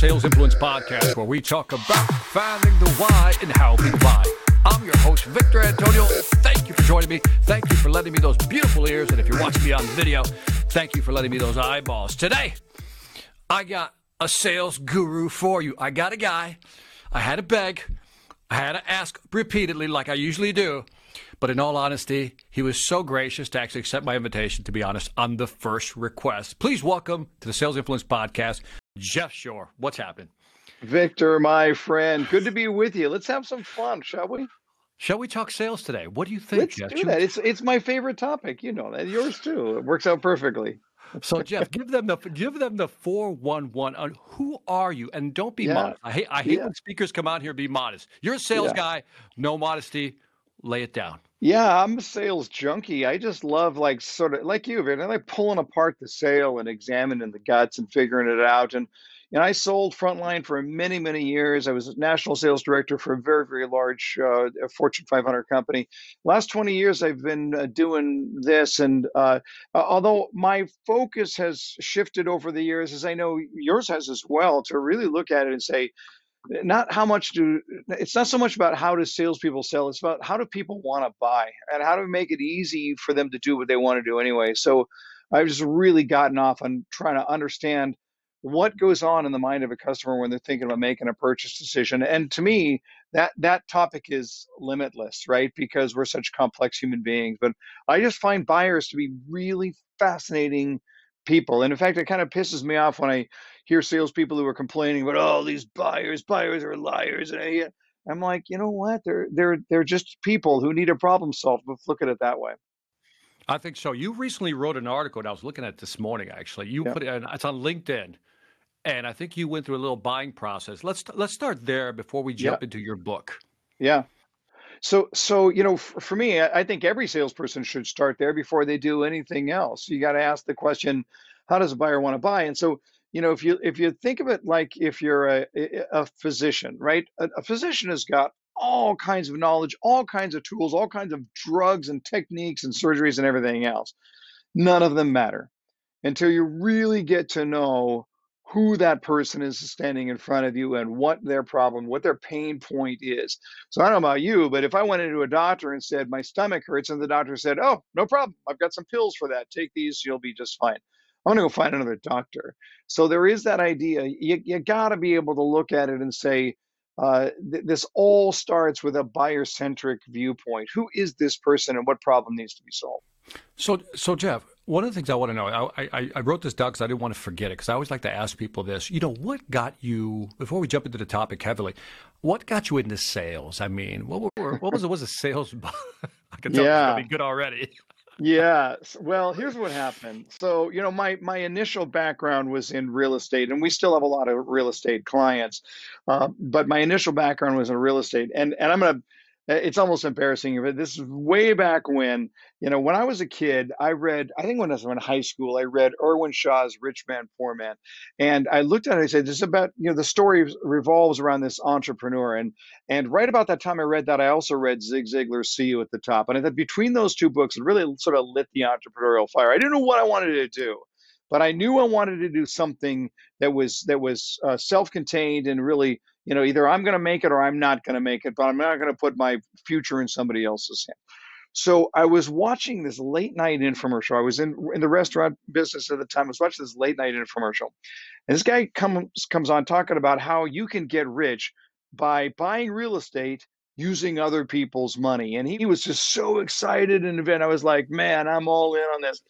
Sales 0.00 0.24
Influence 0.24 0.54
Podcast, 0.54 1.14
where 1.14 1.26
we 1.26 1.42
talk 1.42 1.72
about 1.72 2.06
finding 2.32 2.72
the 2.78 2.88
why 2.92 3.34
and 3.42 3.54
how 3.58 3.76
people 3.76 3.98
buy. 3.98 4.24
I'm 4.64 4.82
your 4.82 4.96
host, 4.96 5.26
Victor 5.26 5.60
Antonio. 5.60 6.04
Thank 6.40 6.68
you 6.68 6.74
for 6.74 6.80
joining 6.84 7.10
me. 7.10 7.20
Thank 7.42 7.68
you 7.68 7.76
for 7.76 7.90
letting 7.90 8.14
me 8.14 8.18
those 8.18 8.38
beautiful 8.38 8.88
ears. 8.88 9.10
And 9.10 9.20
if 9.20 9.28
you're 9.28 9.38
watching 9.38 9.62
me 9.62 9.72
on 9.72 9.82
video, 9.88 10.22
thank 10.70 10.96
you 10.96 11.02
for 11.02 11.12
letting 11.12 11.30
me 11.30 11.36
those 11.36 11.58
eyeballs. 11.58 12.16
Today, 12.16 12.54
I 13.50 13.62
got 13.64 13.94
a 14.18 14.26
sales 14.26 14.78
guru 14.78 15.28
for 15.28 15.60
you. 15.60 15.74
I 15.76 15.90
got 15.90 16.14
a 16.14 16.16
guy. 16.16 16.56
I 17.12 17.20
had 17.20 17.36
to 17.36 17.42
beg. 17.42 17.82
I 18.50 18.54
had 18.54 18.72
to 18.72 18.90
ask 18.90 19.20
repeatedly, 19.34 19.86
like 19.86 20.08
I 20.08 20.14
usually 20.14 20.54
do. 20.54 20.86
But 21.40 21.50
in 21.50 21.60
all 21.60 21.76
honesty, 21.76 22.36
he 22.50 22.62
was 22.62 22.78
so 22.78 23.02
gracious 23.02 23.50
to 23.50 23.60
actually 23.60 23.80
accept 23.80 24.06
my 24.06 24.16
invitation, 24.16 24.64
to 24.64 24.72
be 24.72 24.82
honest, 24.82 25.10
on 25.18 25.36
the 25.36 25.46
first 25.46 25.94
request. 25.94 26.58
Please 26.58 26.82
welcome 26.82 27.26
to 27.40 27.48
the 27.48 27.52
Sales 27.52 27.76
Influence 27.76 28.02
Podcast, 28.02 28.62
Jeff 28.98 29.32
Shore. 29.32 29.70
What's 29.78 29.96
happening? 29.96 30.28
Victor, 30.82 31.38
my 31.40 31.72
friend, 31.74 32.26
good 32.30 32.44
to 32.44 32.50
be 32.50 32.68
with 32.68 32.96
you. 32.96 33.08
Let's 33.08 33.26
have 33.26 33.46
some 33.46 33.62
fun, 33.62 34.02
shall 34.02 34.28
we? 34.28 34.46
Shall 34.96 35.18
we 35.18 35.28
talk 35.28 35.50
sales 35.50 35.82
today? 35.82 36.06
What 36.06 36.28
do 36.28 36.34
you 36.34 36.40
think, 36.40 36.60
Let's 36.60 36.76
Jeff? 36.76 36.90
do 36.94 37.04
that. 37.04 37.22
It's 37.22 37.38
it's 37.38 37.62
my 37.62 37.78
favorite 37.78 38.18
topic. 38.18 38.62
You 38.62 38.72
know 38.72 38.90
that. 38.92 39.08
Yours 39.08 39.40
too. 39.40 39.78
It 39.78 39.84
works 39.84 40.06
out 40.06 40.20
perfectly. 40.20 40.78
So, 41.22 41.42
Jeff, 41.42 41.70
give 41.70 41.88
them 41.90 42.06
the 42.06 42.16
give 42.16 42.58
them 42.58 42.76
the 42.76 42.86
four 42.86 43.32
one 43.32 43.72
one 43.72 43.96
on 43.96 44.14
who 44.20 44.58
are 44.68 44.92
you, 44.92 45.10
and 45.12 45.32
don't 45.34 45.56
be 45.56 45.64
Yeah. 45.64 45.74
modest. 45.74 46.00
I 46.04 46.12
hate 46.12 46.26
I 46.30 46.42
hate 46.42 46.58
Yeah. 46.58 46.64
when 46.64 46.74
speakers 46.74 47.12
come 47.12 47.26
out 47.26 47.40
here 47.42 47.50
and 47.50 47.56
be 47.56 47.66
modest. 47.66 48.08
You're 48.20 48.34
a 48.34 48.38
sales 48.38 48.68
Yeah. 48.68 48.76
guy, 48.76 49.02
no 49.36 49.56
modesty. 49.58 50.16
Lay 50.62 50.82
it 50.82 50.92
down. 50.92 51.18
Yeah, 51.40 51.82
I'm 51.82 51.96
a 51.98 52.02
sales 52.02 52.48
junkie. 52.48 53.06
I 53.06 53.16
just 53.16 53.44
love 53.44 53.78
like 53.78 54.02
sort 54.02 54.34
of 54.34 54.44
like 54.44 54.68
you, 54.68 54.82
Victor. 54.82 55.02
I 55.02 55.06
like 55.06 55.26
pulling 55.26 55.58
apart 55.58 55.96
the 56.00 56.08
sale 56.08 56.58
and 56.58 56.68
examining 56.68 57.30
the 57.30 57.38
guts 57.38 57.78
and 57.78 57.90
figuring 57.90 58.28
it 58.28 58.44
out. 58.44 58.74
And 58.74 58.86
and 59.32 59.42
I 59.44 59.52
sold 59.52 59.94
Frontline 59.94 60.44
for 60.44 60.60
many, 60.60 60.98
many 60.98 61.22
years. 61.22 61.68
I 61.68 61.72
was 61.72 61.86
a 61.86 61.96
national 61.96 62.34
sales 62.34 62.64
director 62.64 62.98
for 62.98 63.12
a 63.14 63.22
very, 63.22 63.46
very 63.46 63.66
large 63.68 64.18
uh, 64.22 64.50
Fortune 64.76 65.06
500 65.08 65.44
company. 65.44 65.88
Last 66.24 66.48
20 66.48 66.74
years, 66.74 67.00
I've 67.00 67.22
been 67.22 67.54
uh, 67.54 67.66
doing 67.66 68.34
this. 68.40 68.80
And 68.80 69.06
uh, 69.14 69.38
although 69.72 70.30
my 70.32 70.66
focus 70.84 71.36
has 71.36 71.76
shifted 71.80 72.26
over 72.26 72.50
the 72.50 72.62
years, 72.62 72.92
as 72.92 73.04
I 73.04 73.14
know 73.14 73.38
yours 73.54 73.86
has 73.86 74.08
as 74.08 74.24
well, 74.28 74.64
to 74.64 74.78
really 74.80 75.06
look 75.06 75.30
at 75.30 75.46
it 75.46 75.52
and 75.52 75.62
say, 75.62 75.90
not 76.48 76.92
how 76.92 77.04
much 77.04 77.30
do 77.30 77.60
it's 77.88 78.14
not 78.14 78.26
so 78.26 78.38
much 78.38 78.56
about 78.56 78.74
how 78.74 78.96
do 78.96 79.04
salespeople 79.04 79.62
sell 79.62 79.88
it's 79.88 80.02
about 80.02 80.24
how 80.24 80.36
do 80.36 80.46
people 80.46 80.80
want 80.82 81.04
to 81.04 81.14
buy 81.20 81.50
and 81.72 81.82
how 81.82 81.94
do 81.94 82.02
we 82.02 82.08
make 82.08 82.30
it 82.30 82.40
easy 82.40 82.94
for 82.98 83.12
them 83.12 83.30
to 83.30 83.38
do 83.38 83.56
what 83.56 83.68
they 83.68 83.76
want 83.76 83.98
to 83.98 84.10
do 84.10 84.18
anyway. 84.18 84.54
So 84.54 84.86
i've 85.32 85.46
just 85.46 85.60
really 85.60 86.04
gotten 86.04 86.38
off 86.38 86.62
on 86.62 86.84
trying 86.90 87.16
to 87.16 87.28
understand 87.28 87.94
what 88.42 88.76
goes 88.78 89.02
on 89.02 89.26
in 89.26 89.32
the 89.32 89.38
mind 89.38 89.64
of 89.64 89.70
a 89.70 89.76
customer 89.76 90.18
when 90.18 90.30
they're 90.30 90.38
thinking 90.40 90.64
about 90.66 90.78
making 90.78 91.08
a 91.08 91.14
purchase 91.14 91.58
decision 91.58 92.02
and 92.02 92.30
to 92.30 92.40
me 92.40 92.80
that 93.12 93.32
that 93.36 93.62
topic 93.68 94.04
is 94.08 94.46
limitless 94.58 95.24
right 95.28 95.52
because 95.56 95.94
we're 95.94 96.06
such 96.06 96.32
complex 96.32 96.78
human 96.78 97.02
beings 97.02 97.36
but 97.40 97.52
i 97.88 98.00
just 98.00 98.18
find 98.18 98.46
buyers 98.46 98.88
to 98.88 98.96
be 98.96 99.10
really 99.28 99.74
fascinating 99.98 100.80
people 101.26 101.62
and 101.62 101.72
in 101.72 101.76
fact 101.76 101.98
it 101.98 102.06
kind 102.06 102.22
of 102.22 102.30
pisses 102.30 102.64
me 102.64 102.76
off 102.76 102.98
when 102.98 103.10
i 103.10 103.26
hear 103.70 103.82
salespeople 103.82 104.36
who 104.36 104.44
are 104.46 104.52
complaining 104.52 105.02
about 105.02 105.16
oh 105.16 105.44
these 105.44 105.64
buyers, 105.64 106.22
buyers 106.24 106.64
are 106.64 106.76
liars, 106.76 107.30
and 107.30 107.70
I'm 108.10 108.20
like, 108.20 108.44
you 108.48 108.58
know 108.58 108.70
what? 108.70 109.02
They're 109.04 109.28
they're 109.32 109.58
they're 109.70 109.84
just 109.84 110.18
people 110.22 110.60
who 110.60 110.74
need 110.74 110.90
a 110.90 110.96
problem 110.96 111.32
solved. 111.32 111.62
Let's 111.68 111.86
look 111.86 112.02
at 112.02 112.08
it 112.08 112.18
that 112.20 112.40
way. 112.40 112.52
I 113.48 113.58
think 113.58 113.76
so. 113.76 113.92
You 113.92 114.12
recently 114.12 114.54
wrote 114.54 114.76
an 114.76 114.88
article, 114.88 115.20
and 115.20 115.28
I 115.28 115.30
was 115.30 115.44
looking 115.44 115.64
at 115.64 115.74
it 115.74 115.78
this 115.78 116.00
morning. 116.00 116.30
Actually, 116.30 116.68
you 116.68 116.82
put 116.84 117.04
it. 117.04 117.24
It's 117.32 117.44
on 117.44 117.62
LinkedIn, 117.62 118.16
and 118.84 119.06
I 119.06 119.12
think 119.12 119.36
you 119.36 119.46
went 119.46 119.66
through 119.66 119.76
a 119.76 119.78
little 119.78 119.96
buying 119.96 120.32
process. 120.32 120.82
Let's 120.82 121.04
let's 121.14 121.32
start 121.32 121.64
there 121.64 121.92
before 121.92 122.24
we 122.24 122.34
jump 122.34 122.64
into 122.64 122.80
your 122.80 122.96
book. 122.96 123.38
yeah. 123.78 124.02
So 124.80 125.10
so 125.14 125.48
you 125.48 125.62
know, 125.62 125.76
for, 125.76 126.00
for 126.00 126.16
me, 126.16 126.40
I, 126.40 126.60
I 126.60 126.64
think 126.64 126.84
every 126.84 127.06
salesperson 127.06 127.62
should 127.62 127.86
start 127.86 128.16
there 128.18 128.32
before 128.32 128.64
they 128.64 128.78
do 128.78 129.04
anything 129.04 129.50
else. 129.50 129.88
You 129.88 130.00
got 130.00 130.12
to 130.12 130.22
ask 130.22 130.44
the 130.44 130.54
question, 130.54 131.04
how 131.48 131.60
does 131.60 131.70
a 131.70 131.76
buyer 131.76 132.00
want 132.00 132.14
to 132.14 132.18
buy? 132.18 132.44
And 132.44 132.58
so 132.58 132.80
you 133.12 133.22
know, 133.22 133.32
if 133.32 133.42
you 133.44 133.58
if 133.62 133.78
you 133.78 133.92
think 133.92 134.20
of 134.20 134.28
it 134.28 134.44
like 134.44 134.72
if 134.76 135.02
you're 135.02 135.26
a 135.28 135.46
a 135.92 136.06
physician, 136.20 136.76
right? 136.78 137.06
A, 137.18 137.28
a 137.38 137.42
physician 137.42 137.90
has 137.90 138.04
got 138.04 138.32
all 138.56 138.96
kinds 138.96 139.30
of 139.30 139.38
knowledge, 139.38 139.76
all 139.82 140.04
kinds 140.04 140.34
of 140.34 140.42
tools, 140.42 140.74
all 140.74 140.88
kinds 140.88 141.12
of 141.12 141.20
drugs 141.34 141.88
and 141.88 142.04
techniques 142.04 142.64
and 142.64 142.74
surgeries 142.74 143.18
and 143.18 143.26
everything 143.26 143.64
else. 143.64 143.94
None 144.54 144.82
of 144.82 144.94
them 144.94 145.12
matter 145.12 145.50
until 146.04 146.30
you 146.30 146.44
really 146.44 147.02
get 147.02 147.30
to 147.30 147.44
know 147.44 148.06
who 148.52 148.76
that 148.76 149.02
person 149.02 149.42
is 149.42 149.58
standing 149.58 150.08
in 150.08 150.18
front 150.18 150.46
of 150.46 150.56
you 150.56 150.74
and 150.76 150.96
what 150.96 151.24
their 151.24 151.44
problem, 151.44 151.86
what 151.86 152.02
their 152.02 152.16
pain 152.16 152.58
point 152.60 152.98
is. 153.00 153.38
So 153.70 153.80
I 153.80 153.84
don't 153.90 154.02
know 154.02 154.08
about 154.08 154.22
you, 154.22 154.50
but 154.50 154.64
if 154.64 154.74
I 154.74 154.82
went 154.82 155.02
into 155.02 155.22
a 155.22 155.28
doctor 155.28 155.72
and 155.72 155.82
said 155.84 156.10
my 156.10 156.22
stomach 156.22 156.64
hurts, 156.66 156.90
and 156.90 157.00
the 157.00 157.06
doctor 157.08 157.36
said, 157.36 157.58
"Oh, 157.60 157.84
no 157.94 158.06
problem, 158.06 158.34
I've 158.48 158.58
got 158.58 158.74
some 158.74 158.86
pills 158.86 159.14
for 159.18 159.28
that. 159.28 159.50
Take 159.50 159.70
these, 159.74 160.02
you'll 160.04 160.18
be 160.20 160.34
just 160.34 160.58
fine." 160.58 160.78
I'm 161.26 161.30
gonna 161.30 161.42
go 161.42 161.48
find 161.48 161.74
another 161.74 161.98
doctor. 162.02 162.54
So 162.86 163.08
there 163.08 163.26
is 163.26 163.44
that 163.44 163.60
idea. 163.60 164.04
You 164.04 164.40
you 164.44 164.58
got 164.58 164.88
to 164.90 164.96
be 164.96 165.14
able 165.14 165.34
to 165.36 165.42
look 165.42 165.72
at 165.72 165.88
it 165.88 166.00
and 166.00 166.12
say. 166.14 166.56
Uh, 166.98 167.30
th- 167.50 167.64
this 167.64 167.86
all 167.94 168.30
starts 168.30 168.82
with 168.82 168.94
a 168.94 169.02
buyer 169.02 169.46
centric 169.46 170.00
viewpoint. 170.08 170.68
Who 170.74 170.90
is 170.94 171.14
this 171.14 171.34
person 171.38 171.78
and 171.78 171.86
what 171.86 171.98
problem 172.02 172.36
needs 172.36 172.52
to 172.56 172.62
be 172.62 172.72
solved? 172.72 173.04
So, 173.56 173.80
so 173.94 174.14
Jeff, 174.16 174.44
one 174.66 174.84
of 174.84 174.90
the 174.90 174.94
things 174.94 175.08
I 175.08 175.14
want 175.14 175.30
to 175.30 175.34
know, 175.34 175.46
I, 175.46 175.88
I, 175.94 176.10
I 176.16 176.20
wrote 176.20 176.42
this 176.42 176.52
down 176.52 176.70
because 176.72 176.82
I 176.82 176.88
didn't 176.88 177.00
want 177.00 177.14
to 177.14 177.20
forget 177.20 177.50
it 177.50 177.54
because 177.54 177.70
I 177.70 177.72
always 177.74 177.90
like 177.90 178.02
to 178.02 178.12
ask 178.12 178.36
people 178.36 178.64
this. 178.64 178.90
You 178.90 179.00
know, 179.00 179.14
what 179.14 179.50
got 179.50 179.76
you 179.80 180.28
before 180.38 180.60
we 180.60 180.68
jump 180.68 180.84
into 180.84 180.98
the 180.98 181.06
topic 181.06 181.42
heavily? 181.42 181.74
What 182.20 182.44
got 182.44 182.68
you 182.68 182.76
into 182.76 182.98
sales? 182.98 183.62
I 183.62 183.68
mean, 183.68 184.06
what 184.06 184.30
were, 184.36 184.56
what 184.56 184.74
was 184.74 184.84
it? 184.84 184.88
Was 184.88 185.00
a 185.00 185.06
sales? 185.06 185.54
I 186.04 186.36
can 186.42 186.52
tell 186.52 186.64
it's 186.64 186.68
Yeah. 186.70 186.90
gonna 186.90 187.02
be 187.02 187.08
good 187.08 187.22
already. 187.22 187.70
Yeah. 188.20 188.76
Well, 189.00 189.32
here's 189.32 189.56
what 189.56 189.72
happened. 189.72 190.26
So, 190.40 190.70
you 190.70 190.82
know, 190.82 190.92
my 190.92 191.18
my 191.22 191.38
initial 191.38 191.86
background 191.86 192.50
was 192.52 192.72
in 192.72 192.90
real 192.90 193.16
estate, 193.16 193.50
and 193.50 193.62
we 193.62 193.70
still 193.70 193.94
have 193.94 194.02
a 194.04 194.08
lot 194.08 194.28
of 194.28 194.46
real 194.48 194.68
estate 194.68 195.06
clients. 195.06 195.62
Uh, 196.08 196.28
but 196.38 196.68
my 196.68 196.80
initial 196.80 197.14
background 197.14 197.56
was 197.58 197.70
in 197.70 197.76
real 197.78 197.98
estate, 197.98 198.30
and 198.34 198.54
and 198.58 198.72
I'm 198.72 198.80
gonna. 198.80 199.02
Uh, 199.50 199.54
It's 199.54 199.78
almost 199.78 200.04
embarrassing, 200.04 200.62
but 200.62 200.76
this 200.76 200.96
is 200.96 201.02
way 201.04 201.54
back 201.54 201.88
when. 201.88 202.30
You 202.60 202.70
know, 202.70 202.80
when 202.80 202.94
I 202.94 203.04
was 203.04 203.20
a 203.20 203.26
kid, 203.26 203.72
I 203.80 203.92
read. 203.92 204.30
I 204.38 204.42
think 204.42 204.60
when 204.60 204.70
I 204.70 204.74
was 204.74 204.84
in 204.84 204.98
high 204.98 205.22
school, 205.22 205.56
I 205.58 205.64
read 205.64 205.92
Irwin 206.02 206.32
Shaw's 206.32 206.76
*Rich 206.80 207.04
Man, 207.08 207.28
Poor 207.38 207.54
Man*, 207.54 207.74
and 208.18 208.48
I 208.52 208.60
looked 208.62 208.86
at 208.86 208.92
it. 208.92 208.96
and 208.96 209.04
I 209.04 209.06
said, 209.06 209.26
"This 209.26 209.36
is 209.36 209.42
about 209.42 209.70
you 209.78 209.90
know 209.90 209.96
the 209.96 210.04
story 210.04 210.54
revolves 210.62 211.20
around 211.20 211.40
this 211.40 211.58
entrepreneur." 211.62 212.36
And 212.36 212.52
and 212.88 213.10
right 213.10 213.28
about 213.28 213.48
that 213.48 213.60
time 213.62 213.80
I 213.80 213.84
read 213.84 214.06
that, 214.06 214.20
I 214.20 214.28
also 214.28 214.54
read 214.56 214.82
Zig 214.82 215.06
Ziglar's 215.06 215.54
See 215.54 215.64
You 215.64 215.80
at 215.80 215.90
the 215.90 215.98
Top. 215.98 216.28
And 216.28 216.38
I 216.38 216.42
thought 216.42 216.54
between 216.54 216.92
those 216.92 217.14
two 217.14 217.30
books, 217.30 217.56
it 217.56 217.64
really 217.64 217.84
sort 217.98 218.16
of 218.16 218.26
lit 218.28 218.48
the 218.54 218.62
entrepreneurial 218.62 219.28
fire. 219.30 219.50
I 219.50 219.56
didn't 219.58 219.72
know 219.72 219.80
what 219.80 219.98
I 219.98 220.04
wanted 220.04 220.34
to 220.34 220.48
do, 220.48 220.80
but 221.30 221.42
I 221.42 221.52
knew 221.52 221.78
I 221.78 221.84
wanted 221.84 222.18
to 222.18 222.28
do 222.28 222.46
something 222.46 223.10
that 223.40 223.52
was 223.52 223.82
that 223.86 224.00
was 224.00 224.38
uh, 224.46 224.58
self-contained 224.58 225.46
and 225.46 225.64
really, 225.64 226.02
you 226.30 226.36
know, 226.36 226.44
either 226.44 226.68
I'm 226.68 226.84
going 226.84 226.92
to 226.92 227.00
make 227.00 227.24
it 227.24 227.32
or 227.32 227.42
I'm 227.42 227.58
not 227.58 227.82
going 227.84 227.94
to 227.94 228.00
make 228.00 228.24
it, 228.24 228.34
but 228.36 228.44
I'm 228.44 228.56
not 228.56 228.76
going 228.76 228.90
to 228.90 228.96
put 228.96 229.16
my 229.16 229.38
future 229.66 230.00
in 230.00 230.06
somebody 230.06 230.44
else's 230.44 230.86
hand. 230.88 230.96
So 231.52 231.90
I 231.92 232.04
was 232.04 232.30
watching 232.30 232.84
this 232.84 233.00
late 233.00 233.36
night 233.36 233.58
infomercial. 233.58 234.16
I 234.16 234.20
was 234.20 234.38
in 234.38 234.54
in 234.72 234.80
the 234.80 234.88
restaurant 234.88 235.36
business 235.50 235.90
at 235.90 235.98
the 235.98 236.04
time. 236.06 236.26
I 236.26 236.28
was 236.28 236.38
watching 236.38 236.64
this 236.64 236.76
late 236.76 236.96
night 236.96 237.14
infomercial, 237.14 237.70
and 238.28 238.36
this 238.36 238.44
guy 238.44 238.66
comes 238.66 239.26
comes 239.28 239.50
on 239.50 239.64
talking 239.64 239.96
about 239.96 240.20
how 240.20 240.44
you 240.44 240.68
can 240.68 240.86
get 240.86 241.08
rich 241.08 241.52
by 241.92 242.28
buying 242.38 242.70
real 242.70 242.94
estate 242.94 243.44
using 243.76 244.20
other 244.20 244.44
people's 244.44 244.96
money. 244.96 245.34
And 245.34 245.48
he 245.48 245.66
was 245.66 245.82
just 245.82 246.12
so 246.12 246.38
excited 246.38 247.04
and 247.04 247.18
event. 247.18 247.42
I 247.42 247.48
was 247.48 247.64
like, 247.64 247.90
man, 247.90 248.28
I'm 248.28 248.46
all 248.46 248.76
in 248.76 248.82
on 248.82 249.00
this. 249.00 249.20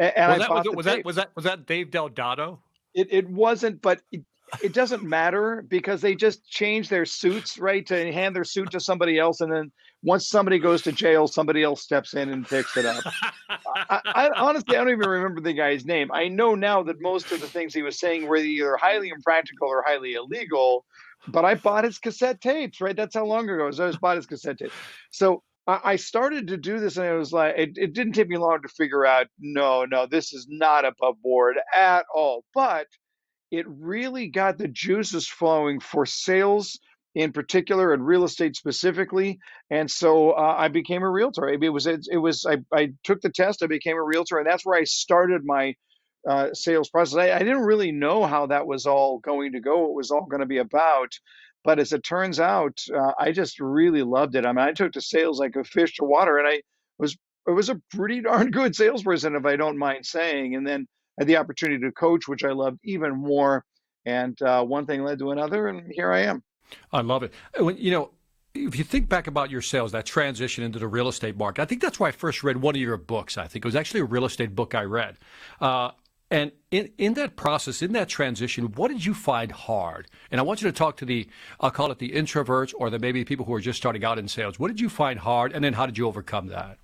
A- 0.00 0.18
And, 0.18 0.32
Was 0.32 0.40
I 0.40 0.48
that 0.48 0.50
was, 0.66 0.76
was 0.76 0.84
that 0.86 1.04
was 1.04 1.16
that 1.16 1.30
was 1.36 1.44
that 1.44 1.66
Dave 1.66 1.92
Del 1.92 2.10
Dotto? 2.10 2.58
It 2.94 3.06
it 3.12 3.28
wasn't, 3.30 3.80
but 3.80 4.00
it, 4.10 4.24
it 4.62 4.72
doesn't 4.72 5.02
matter 5.02 5.64
because 5.68 6.00
they 6.00 6.14
just 6.14 6.48
change 6.48 6.88
their 6.88 7.04
suits, 7.04 7.58
right? 7.58 7.86
To 7.86 8.12
hand 8.12 8.34
their 8.34 8.44
suit 8.44 8.70
to 8.72 8.80
somebody 8.80 9.18
else, 9.18 9.40
and 9.40 9.52
then 9.52 9.70
once 10.02 10.28
somebody 10.28 10.58
goes 10.58 10.82
to 10.82 10.92
jail, 10.92 11.26
somebody 11.26 11.62
else 11.62 11.82
steps 11.82 12.14
in 12.14 12.28
and 12.28 12.46
picks 12.46 12.76
it 12.76 12.86
up. 12.86 13.04
I, 13.48 14.00
I 14.04 14.30
honestly, 14.36 14.76
I 14.76 14.80
don't 14.80 14.90
even 14.90 15.08
remember 15.08 15.40
the 15.40 15.52
guy's 15.52 15.84
name. 15.84 16.10
I 16.12 16.28
know 16.28 16.54
now 16.54 16.82
that 16.84 17.00
most 17.00 17.32
of 17.32 17.40
the 17.40 17.48
things 17.48 17.74
he 17.74 17.82
was 17.82 17.98
saying 17.98 18.26
were 18.26 18.36
either 18.36 18.76
highly 18.76 19.08
impractical 19.08 19.68
or 19.68 19.82
highly 19.86 20.14
illegal. 20.14 20.84
But 21.26 21.44
I 21.44 21.56
bought 21.56 21.84
his 21.84 21.98
cassette 21.98 22.40
tapes, 22.40 22.80
right? 22.80 22.96
That's 22.96 23.14
how 23.14 23.24
long 23.24 23.48
ago. 23.48 23.64
I 23.64 23.86
was 23.86 23.96
bought 23.96 24.16
his 24.16 24.26
cassette 24.26 24.58
tapes. 24.58 24.74
So 25.10 25.42
I, 25.66 25.80
I 25.84 25.96
started 25.96 26.46
to 26.48 26.56
do 26.56 26.78
this, 26.78 26.96
and 26.96 27.06
it 27.06 27.18
was 27.18 27.32
like 27.32 27.54
it, 27.56 27.70
it 27.76 27.92
didn't 27.92 28.12
take 28.12 28.28
me 28.28 28.38
long 28.38 28.62
to 28.62 28.68
figure 28.68 29.04
out. 29.04 29.26
No, 29.40 29.84
no, 29.84 30.06
this 30.06 30.32
is 30.32 30.46
not 30.48 30.84
above 30.84 31.20
board 31.22 31.56
at 31.76 32.06
all. 32.14 32.44
But 32.54 32.86
it 33.50 33.66
really 33.68 34.28
got 34.28 34.58
the 34.58 34.68
juices 34.68 35.28
flowing 35.28 35.80
for 35.80 36.06
sales 36.06 36.78
in 37.14 37.32
particular 37.32 37.92
and 37.92 38.06
real 38.06 38.24
estate 38.24 38.54
specifically. 38.56 39.38
And 39.70 39.90
so 39.90 40.32
uh, 40.32 40.54
I 40.56 40.68
became 40.68 41.02
a 41.02 41.10
realtor. 41.10 41.48
It 41.48 41.72
was 41.72 41.86
it, 41.86 42.06
it 42.10 42.18
was 42.18 42.46
I, 42.46 42.58
I 42.72 42.92
took 43.04 43.20
the 43.20 43.30
test. 43.30 43.62
I 43.62 43.66
became 43.66 43.96
a 43.96 44.02
realtor, 44.02 44.38
and 44.38 44.46
that's 44.46 44.64
where 44.64 44.78
I 44.78 44.84
started 44.84 45.42
my 45.44 45.74
uh, 46.28 46.52
sales 46.52 46.90
process. 46.90 47.18
I, 47.18 47.32
I 47.32 47.38
didn't 47.38 47.62
really 47.62 47.92
know 47.92 48.24
how 48.24 48.46
that 48.46 48.66
was 48.66 48.86
all 48.86 49.18
going 49.18 49.52
to 49.52 49.60
go, 49.60 49.78
what 49.80 49.94
was 49.94 50.10
all 50.10 50.26
going 50.26 50.40
to 50.40 50.46
be 50.46 50.58
about. 50.58 51.12
But 51.64 51.78
as 51.78 51.92
it 51.92 52.04
turns 52.04 52.38
out, 52.38 52.78
uh, 52.94 53.12
I 53.18 53.32
just 53.32 53.58
really 53.58 54.02
loved 54.02 54.36
it. 54.36 54.46
I 54.46 54.52
mean, 54.52 54.64
I 54.64 54.72
took 54.72 54.92
to 54.92 55.00
sales 55.00 55.40
like 55.40 55.56
a 55.56 55.64
fish 55.64 55.96
to 55.96 56.04
water, 56.04 56.38
and 56.38 56.46
I 56.46 56.62
was 56.98 57.16
I 57.48 57.52
was 57.52 57.68
a 57.68 57.80
pretty 57.94 58.20
darn 58.20 58.50
good 58.50 58.76
salesperson, 58.76 59.34
if 59.34 59.44
I 59.44 59.56
don't 59.56 59.78
mind 59.78 60.06
saying. 60.06 60.54
And 60.54 60.66
then 60.66 60.86
I 61.18 61.22
had 61.22 61.28
the 61.28 61.36
opportunity 61.36 61.84
to 61.84 61.92
coach, 61.92 62.28
which 62.28 62.44
I 62.44 62.52
loved 62.52 62.78
even 62.84 63.16
more. 63.16 63.64
And 64.06 64.40
uh, 64.40 64.64
one 64.64 64.86
thing 64.86 65.02
led 65.02 65.18
to 65.18 65.32
another, 65.32 65.68
and 65.68 65.90
here 65.92 66.12
I 66.12 66.20
am. 66.20 66.42
I 66.92 67.00
love 67.00 67.22
it. 67.22 67.34
You 67.58 67.90
know, 67.90 68.10
if 68.54 68.76
you 68.76 68.84
think 68.84 69.08
back 69.08 69.26
about 69.26 69.50
your 69.50 69.60
sales, 69.60 69.92
that 69.92 70.06
transition 70.06 70.64
into 70.64 70.78
the 70.78 70.88
real 70.88 71.08
estate 71.08 71.36
market, 71.36 71.62
I 71.62 71.64
think 71.64 71.82
that's 71.82 71.98
why 71.98 72.08
I 72.08 72.12
first 72.12 72.42
read 72.42 72.58
one 72.58 72.74
of 72.74 72.80
your 72.80 72.96
books. 72.96 73.36
I 73.36 73.46
think 73.46 73.64
it 73.64 73.68
was 73.68 73.76
actually 73.76 74.00
a 74.00 74.04
real 74.04 74.24
estate 74.24 74.54
book 74.54 74.74
I 74.74 74.84
read. 74.84 75.18
Uh, 75.60 75.90
and 76.30 76.52
in, 76.70 76.90
in 76.98 77.14
that 77.14 77.36
process, 77.36 77.80
in 77.80 77.92
that 77.92 78.08
transition, 78.08 78.72
what 78.72 78.88
did 78.88 79.04
you 79.04 79.14
find 79.14 79.50
hard? 79.50 80.08
And 80.30 80.40
I 80.40 80.44
want 80.44 80.60
you 80.60 80.68
to 80.68 80.76
talk 80.76 80.98
to 80.98 81.06
the, 81.06 81.26
I'll 81.58 81.70
call 81.70 81.90
it 81.90 81.98
the 81.98 82.10
introverts 82.10 82.74
or 82.76 82.90
the 82.90 82.98
maybe 82.98 83.24
people 83.24 83.46
who 83.46 83.54
are 83.54 83.60
just 83.60 83.78
starting 83.78 84.04
out 84.04 84.18
in 84.18 84.28
sales. 84.28 84.58
What 84.58 84.68
did 84.68 84.80
you 84.80 84.90
find 84.90 85.18
hard? 85.18 85.52
And 85.52 85.64
then 85.64 85.72
how 85.72 85.86
did 85.86 85.96
you 85.96 86.06
overcome 86.06 86.48
that? 86.48 86.78